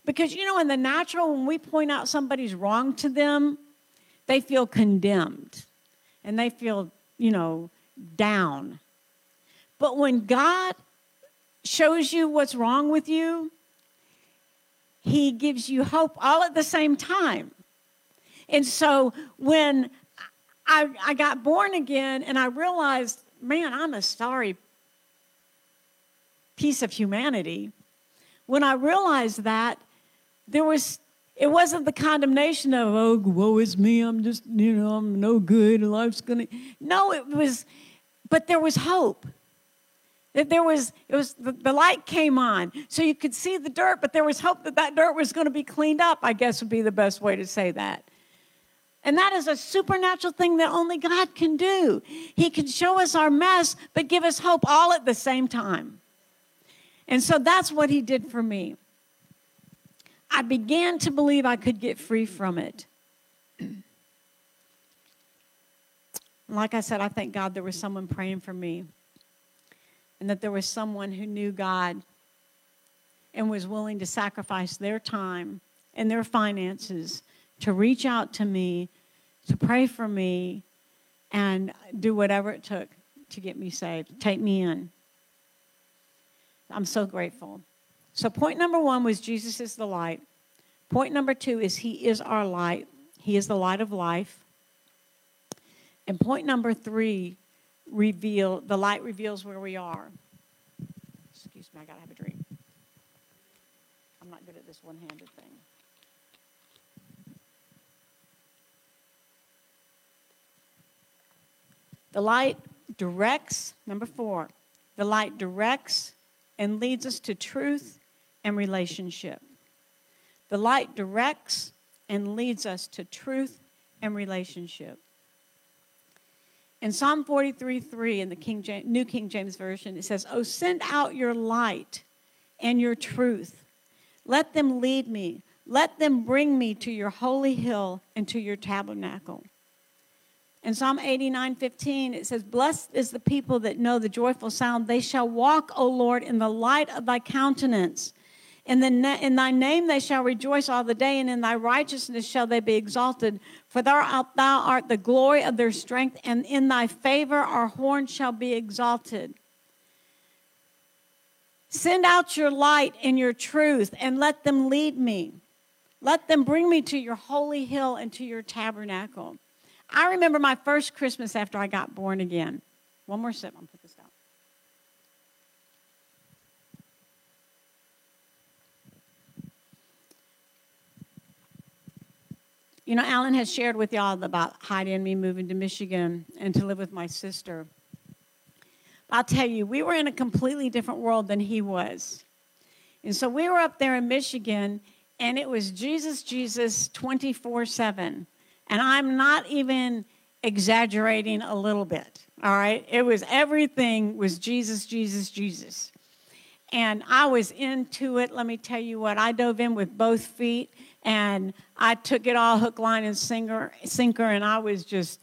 [0.05, 3.59] Because, you know, in the natural, when we point out somebody's wrong to them,
[4.27, 5.67] they feel condemned
[6.23, 7.71] and they feel, you know,
[8.17, 8.81] down.
[9.79, 10.75] But when God
[11.65, 13.51] shows you what's wrong with you,
[15.01, 17.51] He gives you hope all at the same time.
[18.49, 19.91] And so when
[20.67, 24.57] I, I got born again and I realized, man, I'm a sorry
[26.57, 27.73] piece of humanity.
[28.47, 29.79] When I realized that,
[30.47, 30.99] there was
[31.37, 35.39] it wasn't the condemnation of oh woe is me i'm just you know i'm no
[35.39, 36.47] good life's gonna
[36.81, 37.67] no it was
[38.29, 39.27] but there was hope.
[40.33, 43.71] That there was it was the, the light came on so you could see the
[43.71, 46.33] dirt but there was hope that that dirt was going to be cleaned up i
[46.33, 48.03] guess would be the best way to say that.
[49.07, 52.03] And that is a supernatural thing that only god can do.
[52.35, 56.01] He can show us our mess but give us hope all at the same time.
[57.07, 58.77] And so that's what he did for me
[60.35, 62.87] I began to believe I could get free from it.
[66.49, 68.85] like I said, I thank God there was someone praying for me
[70.19, 72.03] and that there was someone who knew God
[73.33, 75.61] and was willing to sacrifice their time
[75.95, 77.23] and their finances
[77.61, 78.89] to reach out to me,
[79.47, 80.65] to pray for me,
[81.31, 82.89] and do whatever it took
[83.31, 84.91] to get me saved, take me in.
[86.71, 87.61] I'm so grateful.
[88.15, 90.23] So, point number one was Jesus is the light.
[90.89, 92.87] Point number two is He is our light,
[93.21, 94.39] He is the light of life.
[96.07, 97.37] And point number three,
[97.91, 100.11] reveal the light reveals where we are.
[101.33, 102.37] Excuse me, I gotta have a drink.
[104.23, 105.51] I'm not good at this one handed thing.
[112.13, 112.59] The light
[112.97, 114.49] directs, number four,
[114.97, 116.15] the light directs
[116.59, 117.99] and leads us to truth
[118.45, 119.41] and relationship.
[120.51, 121.73] The light directs
[122.09, 123.61] and leads us to truth
[124.03, 124.99] and relationship.
[126.81, 130.43] In Psalm 43 3 in the King James, New King James Version, it says, Oh,
[130.43, 132.05] send out your light
[132.61, 133.65] and your truth.
[134.27, 135.43] Let them lead me.
[135.67, 139.45] Let them bring me to your holy hill and to your tabernacle.
[140.63, 144.87] In Psalm 89 15, it says, Blessed is the people that know the joyful sound.
[144.87, 148.13] They shall walk, O Lord, in the light of thy countenance.
[148.67, 148.89] In, the
[149.21, 152.61] in thy name they shall rejoice all the day, and in thy righteousness shall they
[152.61, 153.41] be exalted.
[153.69, 157.67] For thou art, thou art the glory of their strength, and in thy favor our
[157.67, 159.35] horn shall be exalted.
[161.69, 165.35] Send out your light and your truth, and let them lead me.
[166.01, 169.37] Let them bring me to your holy hill and to your tabernacle.
[169.91, 172.63] I remember my first Christmas after I got born again.
[173.07, 173.55] One more sip.
[173.57, 174.04] I'll put this down.
[182.87, 186.55] You know, Alan has shared with y'all about Heidi and me moving to Michigan and
[186.55, 187.67] to live with my sister.
[189.09, 192.27] I'll tell you, we were in a completely different world than he was.
[193.03, 194.83] And so we were up there in Michigan,
[195.19, 198.27] and it was Jesus, Jesus 24 7.
[198.67, 200.05] And I'm not even
[200.43, 202.85] exaggerating a little bit, all right?
[202.91, 205.91] It was everything was Jesus, Jesus, Jesus.
[206.71, 208.31] and I was into it.
[208.31, 210.71] Let me tell you what, I dove in with both feet
[211.05, 215.21] and I took it all hook, line, and sinker, sinker, and I was just,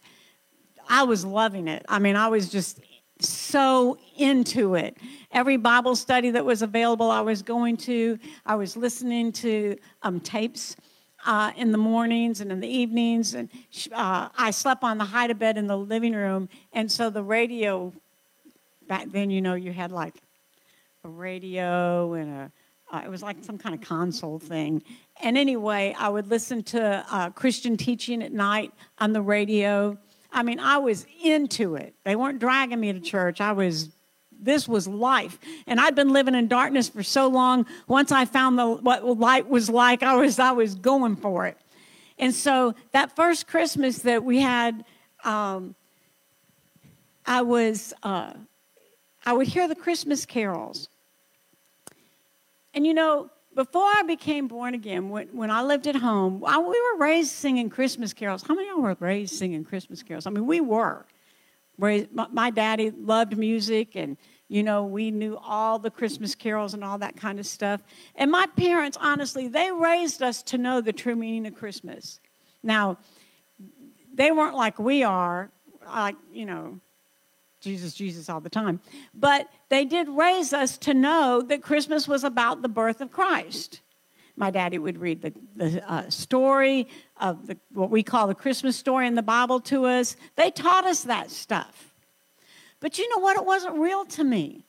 [0.88, 1.86] I was loving it.
[1.90, 2.80] I mean, I was just
[3.20, 4.98] so into it.
[5.32, 8.20] Every Bible study that was available, I was going to.
[8.46, 10.76] I was listening to um, tapes
[11.26, 13.50] uh, in the mornings and in the evenings, and
[13.92, 16.50] uh, I slept on the hide bed in the living room.
[16.74, 17.94] And so the radio,
[18.88, 20.16] back then, you know, you had like
[21.04, 22.52] a radio and a
[22.92, 24.84] uh, it was like some kind of console thing.
[25.22, 29.98] And anyway, I would listen to uh, Christian teaching at night on the radio.
[30.32, 31.94] I mean, I was into it.
[32.04, 33.40] They weren't dragging me to church.
[33.40, 33.90] I was,
[34.32, 35.38] this was life.
[35.68, 37.68] And I'd been living in darkness for so long.
[37.88, 41.58] Once I found the, what light was like, I was, I was going for it.
[42.18, 44.86] And so that first Christmas that we had,
[45.24, 45.76] um,
[47.26, 48.34] I was, uh,
[49.26, 50.90] I would hear the Christmas carols.
[52.74, 56.58] And you know, before I became born again, when, when I lived at home, I,
[56.60, 58.44] we were raised singing Christmas carols.
[58.44, 60.26] How many of y'all were raised singing Christmas carols?
[60.26, 61.06] I mean, we were.
[61.78, 66.74] Raised, my, my daddy loved music, and, you know, we knew all the Christmas carols
[66.74, 67.82] and all that kind of stuff.
[68.16, 72.20] And my parents, honestly, they raised us to know the true meaning of Christmas.
[72.62, 73.00] Now,
[74.14, 75.50] they weren't like we are,
[75.86, 76.80] like, you know,
[77.62, 78.82] Jesus, Jesus all the time.
[79.14, 83.82] But they did raise us to know that Christmas was about the birth of Christ.
[84.36, 86.88] My daddy would read the, the uh, story
[87.18, 90.18] of the, what we call the Christmas story in the Bible to us.
[90.36, 91.94] They taught us that stuff.
[92.80, 93.38] But you know what?
[93.38, 94.66] It wasn't real to me.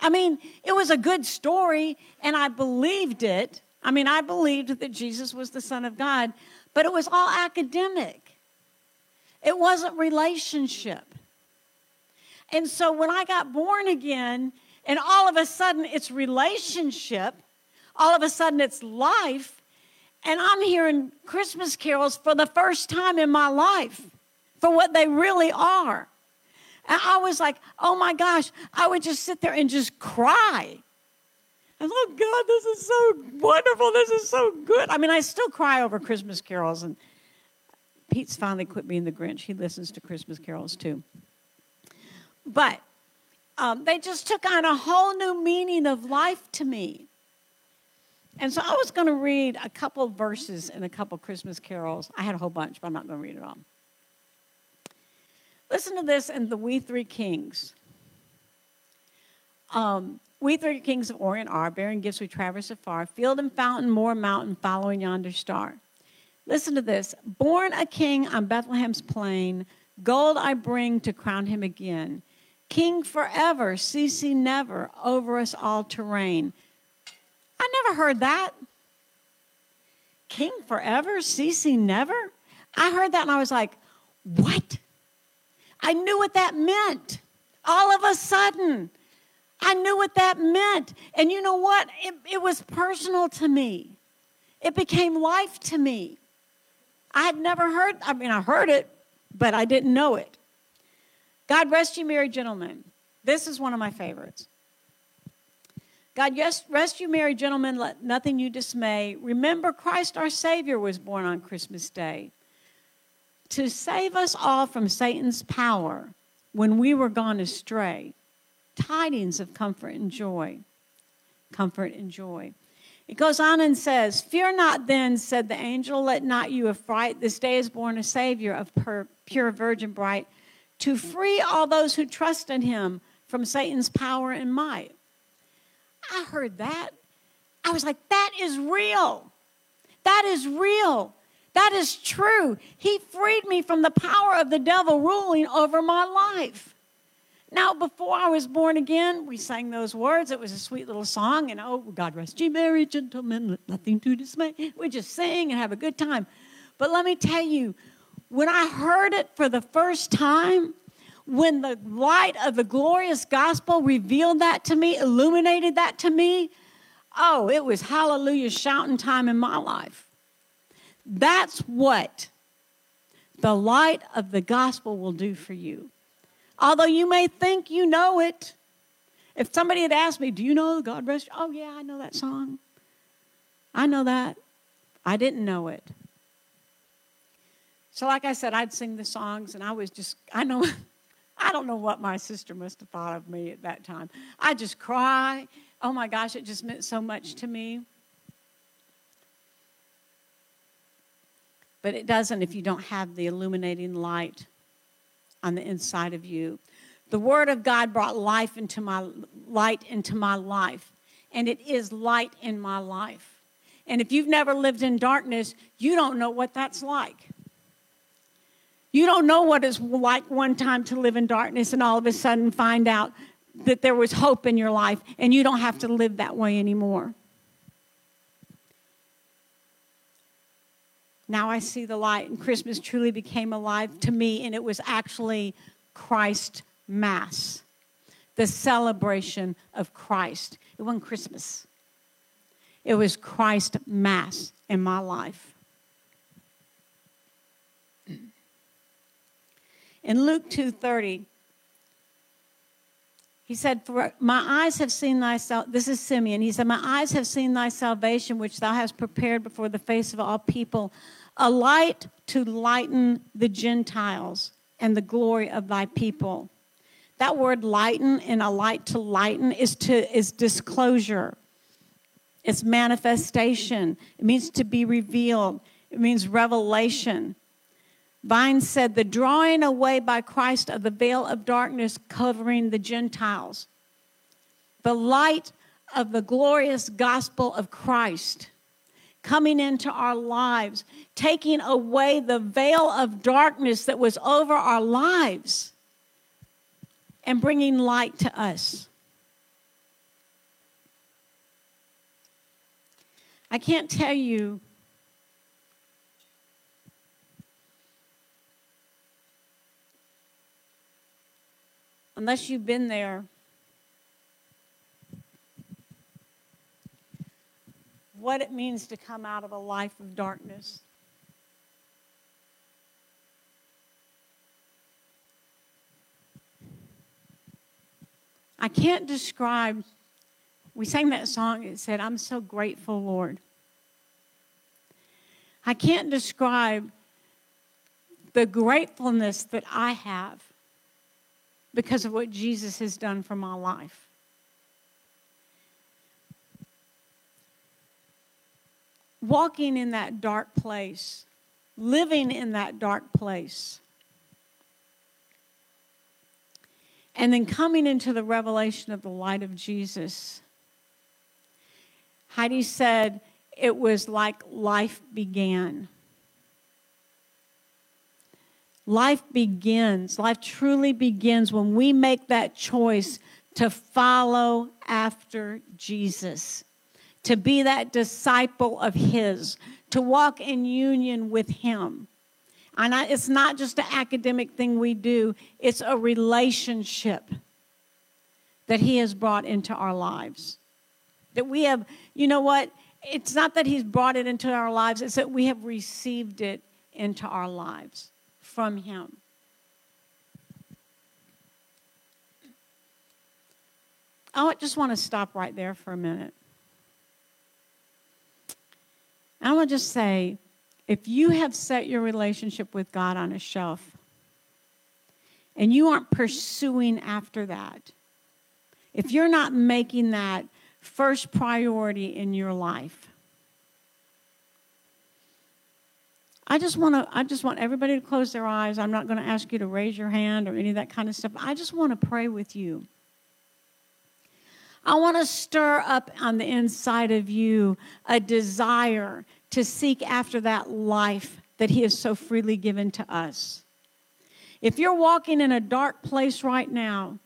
[0.00, 3.62] I mean, it was a good story, and I believed it.
[3.82, 6.32] I mean, I believed that Jesus was the Son of God,
[6.72, 8.38] but it was all academic.
[9.42, 11.14] It wasn't relationship.
[12.54, 14.52] And so when I got born again,
[14.86, 17.34] and all of a sudden it's relationship,
[17.96, 19.60] all of a sudden it's life,
[20.22, 24.00] and I'm hearing Christmas carols for the first time in my life
[24.60, 26.08] for what they really are.
[26.86, 30.78] And I was like, oh my gosh, I would just sit there and just cry.
[31.80, 33.90] I oh God, this is so wonderful.
[33.92, 34.90] This is so good.
[34.90, 36.96] I mean, I still cry over Christmas carols, and
[38.12, 39.40] Pete's finally quit being the Grinch.
[39.40, 41.02] He listens to Christmas carols too.
[42.46, 42.80] But
[43.56, 47.06] um, they just took on a whole new meaning of life to me.
[48.38, 52.10] And so I was going to read a couple verses in a couple Christmas carols.
[52.16, 53.58] I had a whole bunch, but I'm not going to read it all.
[55.70, 57.74] Listen to this in the We Three Kings.
[59.72, 63.90] Um, we three kings of Orient are, bearing gifts we traverse afar, field and fountain,
[63.90, 65.76] moor, mountain, following yonder star.
[66.46, 67.14] Listen to this.
[67.24, 69.64] Born a king on Bethlehem's plain,
[70.02, 72.22] gold I bring to crown him again.
[72.74, 76.52] King forever, ceasing never, over us all to reign.
[77.60, 78.50] I never heard that.
[80.28, 82.32] King forever, ceasing never?
[82.76, 83.74] I heard that and I was like,
[84.24, 84.78] what?
[85.82, 87.20] I knew what that meant.
[87.64, 88.90] All of a sudden,
[89.60, 90.94] I knew what that meant.
[91.14, 91.88] And you know what?
[92.02, 93.98] It, it was personal to me,
[94.60, 96.18] it became life to me.
[97.12, 98.90] I had never heard, I mean, I heard it,
[99.32, 100.38] but I didn't know it.
[101.46, 102.84] God rest you, merry gentlemen.
[103.22, 104.48] This is one of my favorites.
[106.14, 109.16] God yes, rest you, merry gentlemen, let nothing you dismay.
[109.20, 112.30] Remember, Christ our Savior was born on Christmas Day
[113.50, 116.10] to save us all from Satan's power
[116.52, 118.14] when we were gone astray.
[118.76, 120.58] Tidings of comfort and joy.
[121.52, 122.52] Comfort and joy.
[123.06, 127.20] It goes on and says, Fear not then, said the angel, let not you affright.
[127.20, 128.72] This day is born a Savior of
[129.26, 130.26] pure virgin bright
[130.80, 134.94] to free all those who trust in him from Satan's power and might.
[136.10, 136.90] I heard that.
[137.64, 139.32] I was like, that is real.
[140.04, 141.14] That is real.
[141.54, 142.58] That is true.
[142.76, 146.74] He freed me from the power of the devil ruling over my life.
[147.50, 150.32] Now, before I was born again, we sang those words.
[150.32, 154.16] It was a sweet little song, and oh, God rest ye merry gentlemen, nothing to
[154.16, 154.54] dismay.
[154.76, 156.26] We just sing and have a good time.
[156.78, 157.76] But let me tell you,
[158.34, 160.74] when I heard it for the first time,
[161.24, 166.50] when the light of the glorious gospel revealed that to me, illuminated that to me,
[167.16, 170.06] oh, it was hallelujah shouting time in my life.
[171.06, 172.28] That's what
[173.38, 175.90] the light of the gospel will do for you.
[176.58, 178.54] Although you may think you know it.
[179.36, 181.28] If somebody had asked me, Do you know God rest?
[181.36, 182.58] Oh, yeah, I know that song.
[183.74, 184.38] I know that.
[185.04, 185.90] I didn't know it.
[187.94, 190.66] So, like I said, I'd sing the songs, and I was just, I know,
[191.38, 194.10] I don't know what my sister must have thought of me at that time.
[194.36, 195.46] I just cry.
[195.80, 197.82] oh my gosh, it just meant so much to me.
[201.82, 204.46] But it doesn't if you don't have the illuminating light
[205.44, 206.58] on the inside of you.
[207.10, 209.08] The Word of God brought life into my
[209.46, 210.92] light into my life,
[211.30, 213.40] and it is light in my life.
[213.86, 217.28] And if you've never lived in darkness, you don't know what that's like.
[218.94, 222.06] You don't know what it's like one time to live in darkness and all of
[222.06, 223.12] a sudden find out
[223.64, 226.60] that there was hope in your life and you don't have to live that way
[226.60, 227.12] anymore.
[231.26, 234.80] Now I see the light, and Christmas truly became alive to me, and it was
[234.86, 235.56] actually
[235.94, 237.64] Christ Mass,
[238.36, 240.58] the celebration of Christ.
[240.78, 241.66] It wasn't Christmas,
[242.84, 245.53] it was Christ Mass in my life.
[250.04, 251.24] In Luke 2:30,
[253.44, 255.38] he said, For my eyes have seen thy
[255.68, 256.40] this is Simeon.
[256.40, 260.14] He said, My eyes have seen thy salvation, which thou hast prepared before the face
[260.14, 260.92] of all people,
[261.36, 266.50] a light to lighten the Gentiles and the glory of thy people.
[267.18, 271.36] That word lighten and a light to lighten is to is disclosure.
[272.44, 273.96] It's manifestation.
[274.18, 275.60] It means to be revealed.
[275.90, 277.36] It means revelation.
[278.24, 283.66] Vine said, the drawing away by Christ of the veil of darkness covering the Gentiles.
[284.82, 285.52] The light
[285.94, 288.50] of the glorious gospel of Christ
[289.22, 295.72] coming into our lives, taking away the veil of darkness that was over our lives
[297.24, 298.88] and bringing light to us.
[303.50, 304.60] I can't tell you
[312.16, 313.24] unless you've been there,
[318.18, 320.80] what it means to come out of a life of darkness.
[328.58, 329.84] I can't describe.
[330.74, 333.40] We sang that song, it said, I'm so grateful, Lord.
[335.66, 336.90] I can't describe
[338.32, 340.53] the gratefulness that I have
[341.74, 344.08] because of what Jesus has done for my life.
[349.20, 351.26] Walking in that dark place,
[351.76, 353.80] living in that dark place,
[357.16, 360.42] and then coming into the revelation of the light of Jesus.
[362.28, 363.20] Heidi said
[363.56, 365.88] it was like life began.
[368.86, 373.18] Life begins, life truly begins when we make that choice
[373.54, 376.64] to follow after Jesus,
[377.22, 379.56] to be that disciple of His,
[379.90, 382.08] to walk in union with Him.
[382.76, 387.30] And I, it's not just an academic thing we do, it's a relationship
[388.66, 390.58] that He has brought into our lives.
[391.32, 392.70] That we have, you know what?
[393.02, 396.62] It's not that He's brought it into our lives, it's that we have received it
[396.92, 398.10] into our lives
[398.54, 399.16] from Him.
[404.32, 406.34] I just want to stop right there for a minute.
[409.40, 410.38] I want to just say
[410.88, 413.96] if you have set your relationship with God on a shelf
[415.56, 417.92] and you aren't pursuing after that,
[418.92, 420.46] if you're not making that
[420.80, 423.08] first priority in your life,
[426.46, 428.78] I just want to I just want everybody to close their eyes.
[428.78, 431.08] I'm not going to ask you to raise your hand or any of that kind
[431.08, 431.32] of stuff.
[431.36, 432.86] I just want to pray with you.
[434.84, 440.40] I want to stir up on the inside of you a desire to seek after
[440.42, 443.64] that life that he has so freely given to us.
[444.60, 447.18] If you're walking in a dark place right now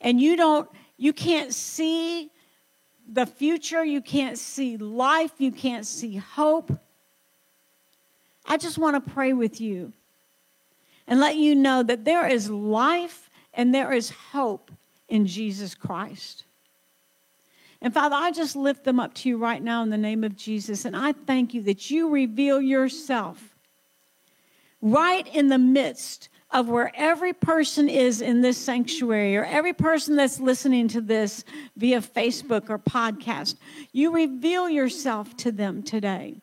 [0.00, 2.30] and you don't you can't see
[3.12, 6.70] the future, you can't see life, you can't see hope,
[8.46, 9.92] I just want to pray with you
[11.06, 14.70] and let you know that there is life and there is hope
[15.08, 16.44] in Jesus Christ.
[17.82, 20.36] And Father, I just lift them up to you right now in the name of
[20.36, 20.84] Jesus.
[20.84, 23.56] And I thank you that you reveal yourself
[24.82, 30.16] right in the midst of where every person is in this sanctuary or every person
[30.16, 31.44] that's listening to this
[31.76, 33.54] via Facebook or podcast.
[33.92, 36.40] You reveal yourself to them today.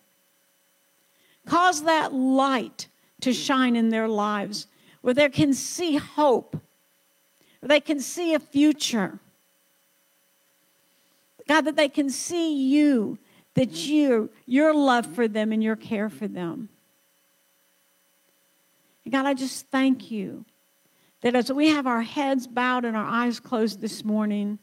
[1.47, 2.87] Cause that light
[3.21, 4.67] to shine in their lives
[5.01, 6.53] where they can see hope,
[7.59, 9.19] where they can see a future.
[11.47, 13.17] God, that they can see you,
[13.53, 16.69] that you, your love for them and your care for them.
[19.05, 20.43] And God, I just thank you
[21.21, 24.59] that as we have our heads bowed and our eyes closed this morning,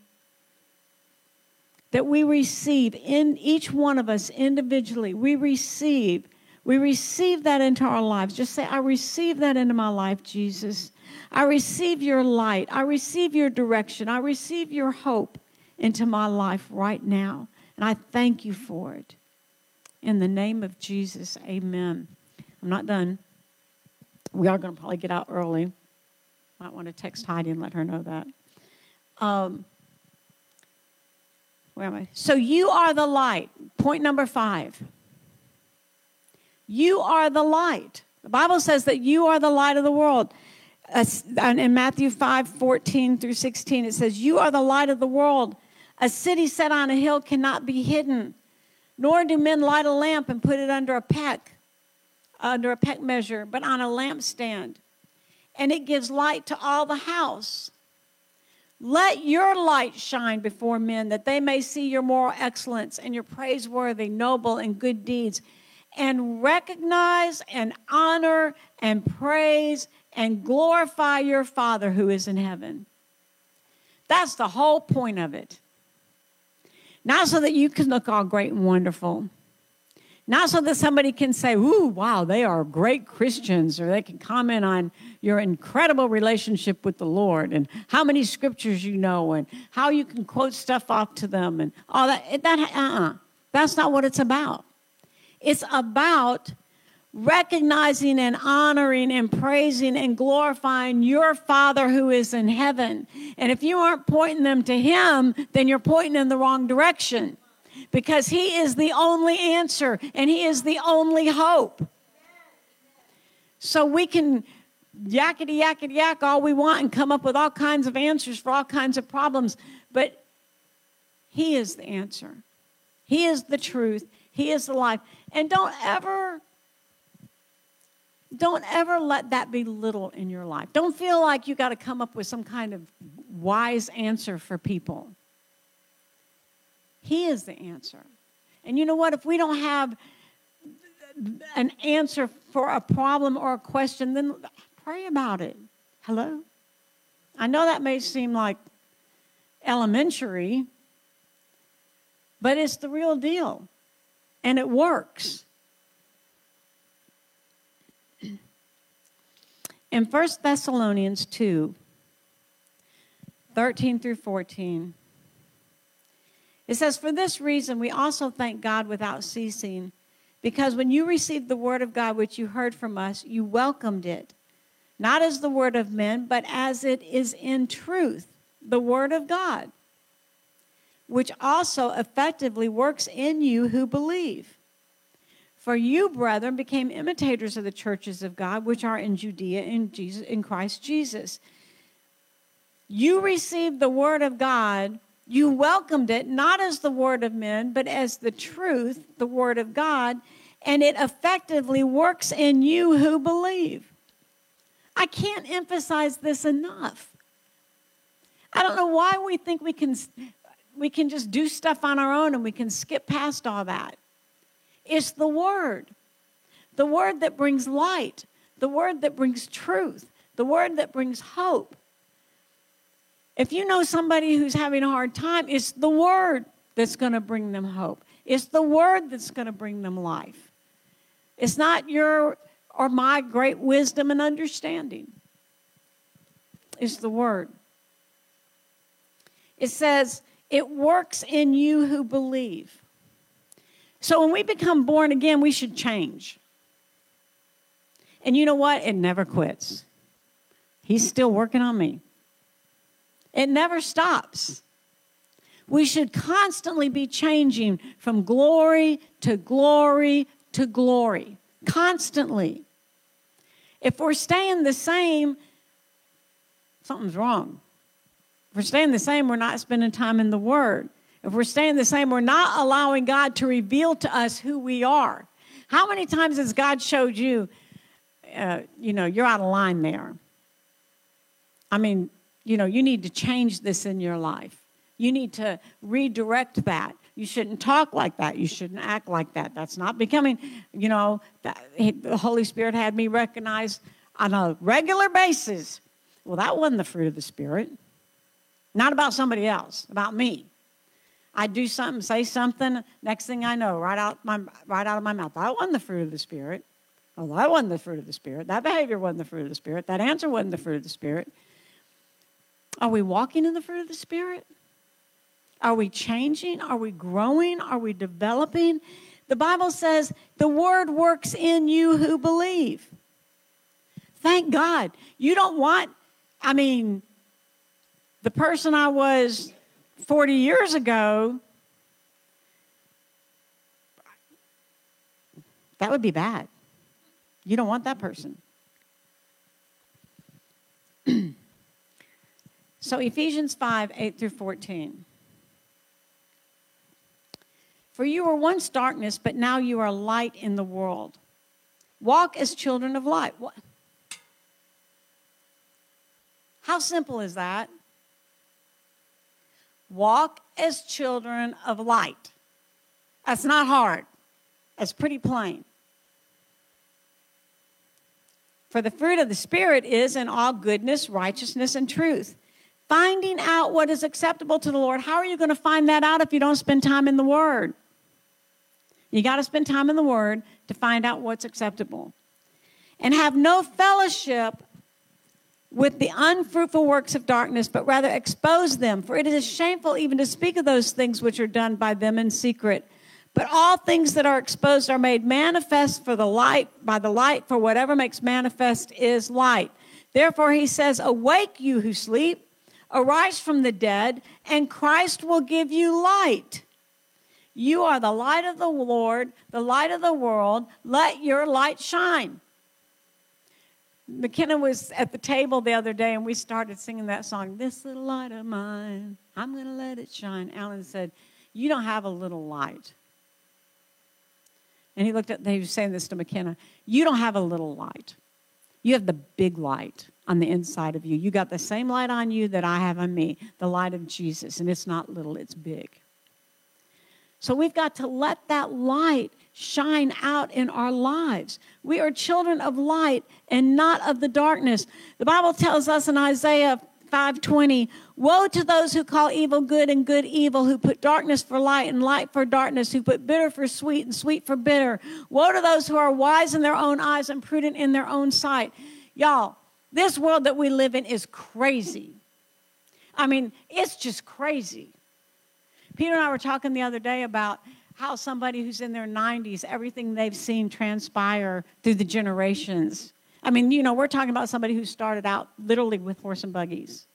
[1.91, 6.29] that we receive in each one of us individually, we receive,
[6.65, 8.35] we receive that into our lives.
[8.35, 10.93] Just say, I receive that into my life, Jesus.
[11.31, 12.69] I receive your light.
[12.73, 14.09] I receive your direction.
[14.09, 15.39] I receive your hope
[15.77, 17.49] into my life right now.
[17.77, 19.15] And I thank you for it.
[20.01, 22.09] In the name of Jesus, amen.
[22.63, 23.19] I'm not done.
[24.33, 25.71] We are going to probably get out early.
[26.59, 28.27] Might want to text Heidi and let her know that.
[29.19, 29.65] Um,
[31.75, 32.09] where am I?
[32.13, 33.51] So you are the light.
[33.77, 34.83] Point number five.
[36.67, 38.05] You are the light.
[38.23, 40.33] The Bible says that you are the light of the world.
[41.37, 45.57] in Matthew 5 14 through 16, it says, You are the light of the world.
[45.99, 48.35] A city set on a hill cannot be hidden,
[48.99, 51.57] nor do men light a lamp and put it under a peck,
[52.41, 54.77] under a peck measure, but on a lampstand.
[55.57, 57.71] And it gives light to all the house.
[58.81, 63.23] Let your light shine before men that they may see your moral excellence and your
[63.23, 65.41] praiseworthy, noble, and good deeds,
[65.97, 72.87] and recognize and honor and praise and glorify your Father who is in heaven.
[74.09, 75.61] That's the whole point of it.
[77.05, 79.29] Not so that you can look all great and wonderful,
[80.27, 84.17] not so that somebody can say, Ooh, wow, they are great Christians, or they can
[84.19, 84.91] comment on
[85.21, 90.05] your incredible relationship with the Lord and how many scriptures you know and how you
[90.05, 92.43] can quote stuff off to them and all that.
[92.43, 93.15] that uh-uh.
[93.53, 94.65] That's not what it's about.
[95.45, 96.55] It's about
[97.13, 103.07] recognizing and honoring and praising and glorifying your Father who is in heaven.
[103.37, 107.37] And if you aren't pointing them to Him, then you're pointing in the wrong direction
[107.93, 111.87] because He is the only answer and He is the only hope.
[113.61, 114.45] So we can
[115.07, 118.51] yakety yakety yak all we want and come up with all kinds of answers for
[118.51, 119.57] all kinds of problems,
[119.93, 120.25] but
[121.29, 122.45] He is the answer.
[123.05, 124.07] He is the truth.
[124.31, 125.01] He is the life.
[125.35, 126.41] And don't ever
[128.37, 130.69] don't ever let that be little in your life.
[130.73, 132.83] Don't feel like you got to come up with some kind of
[133.31, 135.09] wise answer for people.
[137.01, 138.05] He is the answer.
[138.65, 139.13] And you know what?
[139.13, 139.97] If we don't have
[141.55, 144.35] an answer for a problem or a question, then
[144.83, 145.57] pray about it.
[146.03, 146.41] Hello?
[147.39, 148.57] I know that may seem like
[149.65, 150.65] elementary,
[152.41, 153.69] but it's the real deal.
[154.45, 155.45] And it works.
[159.91, 161.75] In 1 Thessalonians 2
[163.55, 164.95] 13 through 14,
[166.67, 169.93] it says, For this reason, we also thank God without ceasing,
[170.43, 174.05] because when you received the word of God which you heard from us, you welcomed
[174.05, 174.35] it,
[174.99, 179.29] not as the word of men, but as it is in truth, the word of
[179.29, 179.71] God,
[181.07, 184.59] which also effectively works in you who believe.
[185.57, 189.91] For you, brethren, became imitators of the churches of God which are in Judea in,
[189.93, 191.41] Jesus, in Christ Jesus.
[192.87, 197.73] You received the word of God you welcomed it not as the word of men,
[197.73, 200.19] but as the truth, the word of God,
[200.63, 203.93] and it effectively works in you who believe.
[204.97, 207.11] I can't emphasize this enough.
[208.53, 209.97] I don't know why we think we can
[210.77, 213.97] we can just do stuff on our own and we can skip past all that.
[214.85, 215.91] It's the word.
[216.77, 218.25] The word that brings light,
[218.59, 221.77] the word that brings truth, the word that brings hope.
[223.37, 226.45] If you know somebody who's having a hard time, it's the word
[226.75, 228.05] that's going to bring them hope.
[228.25, 230.53] It's the word that's going to bring them life.
[231.37, 232.39] It's not your
[232.77, 235.09] or my great wisdom and understanding.
[236.79, 237.51] It's the word.
[239.59, 240.23] It says,
[240.55, 242.81] it works in you who believe.
[243.99, 246.39] So when we become born again, we should change.
[248.25, 248.83] And you know what?
[248.83, 249.85] It never quits.
[250.85, 252.03] He's still working on me.
[253.33, 254.63] It never stops.
[255.67, 261.37] We should constantly be changing from glory to glory to glory.
[261.67, 262.63] Constantly.
[263.81, 265.37] If we're staying the same,
[266.85, 267.61] something's wrong.
[268.55, 270.89] If we're staying the same, we're not spending time in the Word.
[271.25, 274.85] If we're staying the same, we're not allowing God to reveal to us who we
[274.85, 275.27] are.
[275.67, 277.49] How many times has God showed you,
[278.33, 280.15] uh, you know, you're out of line there?
[281.73, 282.11] I mean,
[282.45, 284.63] you know, you need to change this in your life.
[284.99, 286.95] You need to redirect that.
[287.17, 288.39] You shouldn't talk like that.
[288.39, 289.53] You shouldn't act like that.
[289.53, 290.39] That's not becoming,
[290.73, 293.81] you know, that, the Holy Spirit had me recognize
[294.15, 295.81] on a regular basis.
[296.25, 297.73] Well, that wasn't the fruit of the Spirit.
[298.75, 300.47] Not about somebody else, about me.
[301.35, 305.03] I do something, say something, next thing I know, right out my right out of
[305.03, 305.33] my mouth.
[305.37, 306.65] I wasn't the fruit of the Spirit.
[307.17, 308.49] Oh, that wasn't the fruit of the Spirit.
[308.49, 309.87] That behavior wasn't the fruit of the Spirit.
[309.87, 311.33] That answer wasn't the fruit of the Spirit.
[312.81, 314.47] Are we walking in the fruit of the Spirit?
[315.61, 316.61] Are we changing?
[316.61, 317.61] Are we growing?
[317.61, 318.81] Are we developing?
[319.29, 322.89] The Bible says the word works in you who believe.
[324.17, 324.91] Thank God.
[325.19, 325.91] You don't want,
[326.43, 327.03] I mean,
[328.25, 329.53] the person I was
[330.07, 331.39] 40 years ago,
[335.79, 336.49] that would be bad.
[337.45, 338.39] You don't want that person.
[342.81, 345.05] so, Ephesians 5 8 through 14.
[347.93, 351.19] For you were once darkness, but now you are light in the world.
[352.01, 353.35] Walk as children of light.
[353.39, 353.53] What?
[356.63, 357.69] How simple is that?
[359.95, 362.33] Walk as children of light.
[363.25, 364.07] That's not hard,
[364.77, 365.65] that's pretty plain.
[368.71, 372.35] For the fruit of the Spirit is in all goodness, righteousness, and truth.
[372.89, 375.01] Finding out what is acceptable to the Lord.
[375.01, 377.23] How are you going to find that out if you don't spend time in the
[377.23, 377.73] Word?
[379.13, 382.13] You got to spend time in the Word to find out what's acceptable.
[382.99, 384.64] And have no fellowship
[385.75, 389.03] with the unfruitful works of darkness, but rather expose them.
[389.03, 392.19] For it is shameful even to speak of those things which are done by them
[392.19, 392.89] in secret.
[393.35, 397.49] But all things that are exposed are made manifest for the light, by the light,
[397.49, 399.73] for whatever makes manifest is light.
[400.13, 402.47] Therefore, he says, Awake, you who sleep,
[402.93, 406.63] arise from the dead, and Christ will give you light.
[407.55, 410.67] You are the light of the Lord, the light of the world.
[410.85, 412.41] Let your light shine.
[414.07, 417.85] McKenna was at the table the other day and we started singing that song, This
[417.85, 420.51] Little Light of Mine, I'm going to let it shine.
[420.55, 421.11] Alan said,
[421.53, 422.95] You don't have a little light.
[424.97, 427.75] And he looked at, he was saying this to McKenna, You don't have a little
[427.75, 428.17] light.
[428.83, 431.17] You have the big light on the inside of you.
[431.17, 434.07] You got the same light on you that I have on me, the light of
[434.07, 434.61] Jesus.
[434.61, 435.89] And it's not little, it's big.
[437.41, 441.61] So we've got to let that light shine out in our lives.
[441.85, 444.85] We are children of light and not of the darkness.
[445.19, 450.05] The Bible tells us in Isaiah 5:20, "Woe to those who call evil good and
[450.05, 453.69] good evil, who put darkness for light and light for darkness, who put bitter for
[453.69, 454.99] sweet and sweet for bitter.
[455.31, 458.33] Woe to those who are wise in their own eyes and prudent in their own
[458.33, 458.75] sight."
[459.15, 459.57] Y'all,
[459.93, 462.17] this world that we live in is crazy.
[463.15, 464.91] I mean, it's just crazy.
[465.95, 467.61] Peter and I were talking the other day about
[467.95, 473.13] how somebody who's in their 90s, everything they've seen transpire through the generations.
[473.43, 476.53] I mean, you know, we're talking about somebody who started out literally with horse and
[476.53, 477.07] buggies.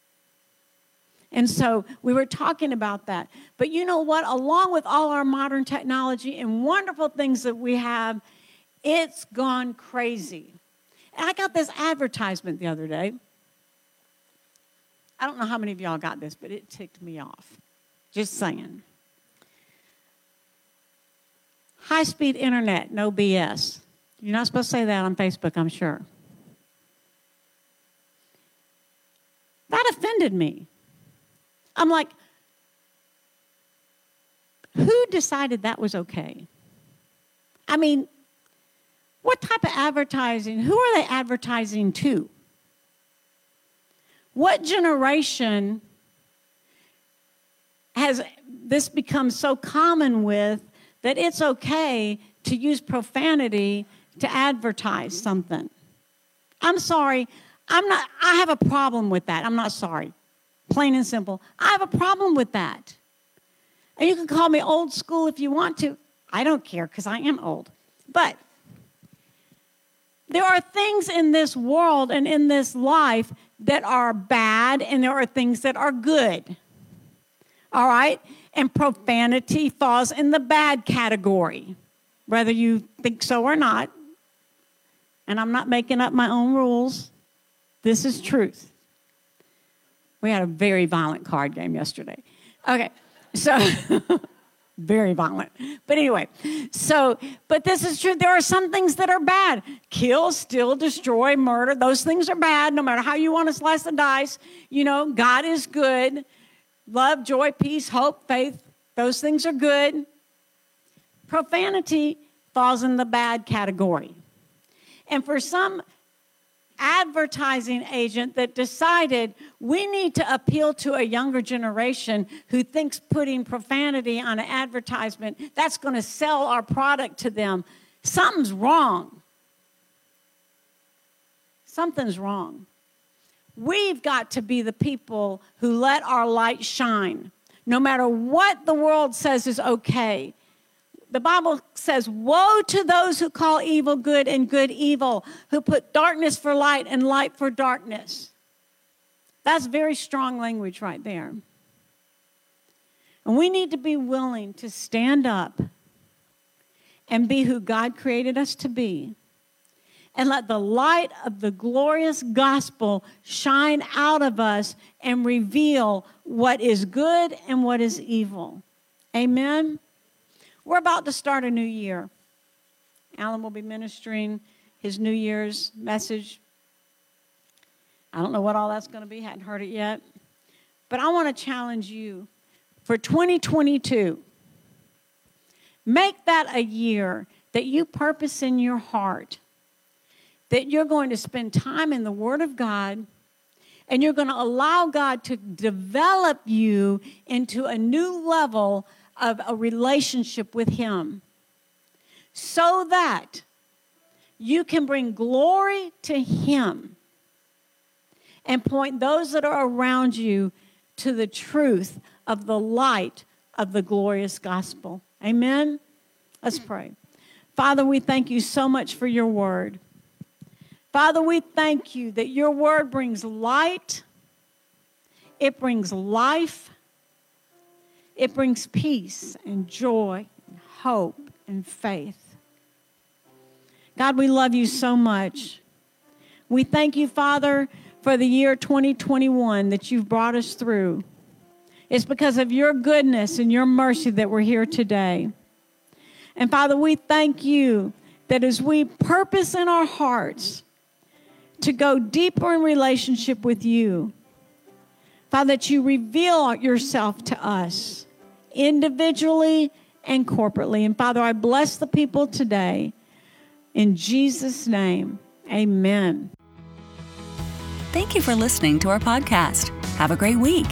[1.31, 3.29] And so we were talking about that.
[3.57, 4.25] But you know what?
[4.25, 8.21] Along with all our modern technology and wonderful things that we have,
[8.83, 10.59] it's gone crazy.
[11.15, 13.13] And I got this advertisement the other day.
[15.19, 17.59] I don't know how many of y'all got this, but it ticked me off.
[18.11, 18.81] Just saying.
[21.89, 23.79] High speed internet, no BS.
[24.21, 26.01] You're not supposed to say that on Facebook, I'm sure.
[29.69, 30.67] That offended me.
[31.75, 32.09] I'm like,
[34.75, 36.47] who decided that was okay?
[37.67, 38.07] I mean,
[39.23, 40.59] what type of advertising?
[40.59, 42.29] Who are they advertising to?
[44.33, 45.81] What generation
[47.95, 50.61] has this become so common with
[51.01, 53.85] that it's okay to use profanity
[54.19, 55.69] to advertise something.
[56.61, 57.27] I'm sorry.
[57.67, 59.45] I'm not I have a problem with that.
[59.45, 60.13] I'm not sorry.
[60.69, 61.41] Plain and simple.
[61.57, 62.97] I have a problem with that.
[63.97, 65.97] And you can call me old school if you want to.
[66.31, 67.71] I don't care cuz I am old.
[68.11, 68.37] But
[70.27, 75.11] there are things in this world and in this life that are bad and there
[75.11, 76.55] are things that are good.
[77.71, 78.19] All right?
[78.53, 81.75] and profanity falls in the bad category,
[82.25, 83.91] whether you think so or not.
[85.27, 87.11] And I'm not making up my own rules.
[87.83, 88.71] This is truth.
[90.21, 92.21] We had a very violent card game yesterday.
[92.67, 92.89] Okay,
[93.33, 93.57] so
[94.77, 95.51] very violent.
[95.87, 96.27] But anyway,
[96.71, 97.17] so,
[97.47, 98.15] but this is true.
[98.15, 101.75] There are some things that are bad kill, steal, destroy, murder.
[101.75, 104.39] Those things are bad, no matter how you want to slice the dice.
[104.69, 106.25] You know, God is good.
[106.91, 108.63] Love, joy, peace, hope, faith,
[108.95, 110.05] those things are good.
[111.27, 112.17] Profanity
[112.53, 114.15] falls in the bad category.
[115.07, 115.81] And for some
[116.79, 123.43] advertising agent that decided we need to appeal to a younger generation who thinks putting
[123.43, 127.65] profanity on an advertisement that's going to sell our product to them
[128.01, 129.21] something's wrong
[131.65, 132.65] something's wrong
[133.59, 137.31] we've got to be the people who let our light shine
[137.65, 140.33] no matter what the world says is okay
[141.11, 145.91] the Bible says, Woe to those who call evil good and good evil, who put
[145.93, 148.31] darkness for light and light for darkness.
[149.43, 151.33] That's very strong language right there.
[153.25, 155.61] And we need to be willing to stand up
[157.07, 159.15] and be who God created us to be.
[160.19, 166.59] And let the light of the glorious gospel shine out of us and reveal what
[166.59, 168.61] is good and what is evil.
[169.15, 169.79] Amen.
[170.65, 172.09] We're about to start a new year.
[173.17, 174.41] Alan will be ministering
[174.79, 176.41] his New Year's message.
[178.11, 180.01] I don't know what all that's going to be, hadn't heard it yet.
[180.89, 182.27] But I want to challenge you
[182.83, 184.19] for 2022.
[185.85, 189.39] Make that a year that you purpose in your heart
[190.49, 193.05] that you're going to spend time in the Word of God
[193.87, 198.87] and you're going to allow God to develop you into a new level
[199.19, 201.21] of a relationship with Him
[202.33, 203.43] so that
[204.37, 206.95] you can bring glory to Him
[208.45, 210.51] and point those that are around you
[210.97, 213.25] to the truth of the light
[213.57, 215.01] of the glorious gospel.
[215.23, 215.79] Amen?
[216.41, 216.93] Let's pray.
[217.55, 219.79] Father, we thank you so much for your word.
[220.91, 224.03] Father, we thank you that your word brings light,
[225.39, 226.71] it brings life,
[228.15, 232.35] it brings peace and joy and hope and faith.
[233.97, 235.61] God, we love you so much.
[236.47, 237.69] We thank you, Father,
[238.01, 241.03] for the year 2021 that you've brought us through.
[241.89, 245.31] It's because of your goodness and your mercy that we're here today.
[246.35, 247.93] And Father, we thank you
[248.27, 250.63] that as we purpose in our hearts
[251.61, 254.13] to go deeper in relationship with you,
[255.29, 258.05] Father, that you reveal yourself to us
[258.53, 259.71] individually
[260.03, 260.85] and corporately.
[260.85, 262.93] And Father, I bless the people today.
[263.73, 265.19] In Jesus' name,
[265.51, 266.31] amen.
[267.91, 269.69] Thank you for listening to our podcast.
[269.95, 270.67] Have a great week.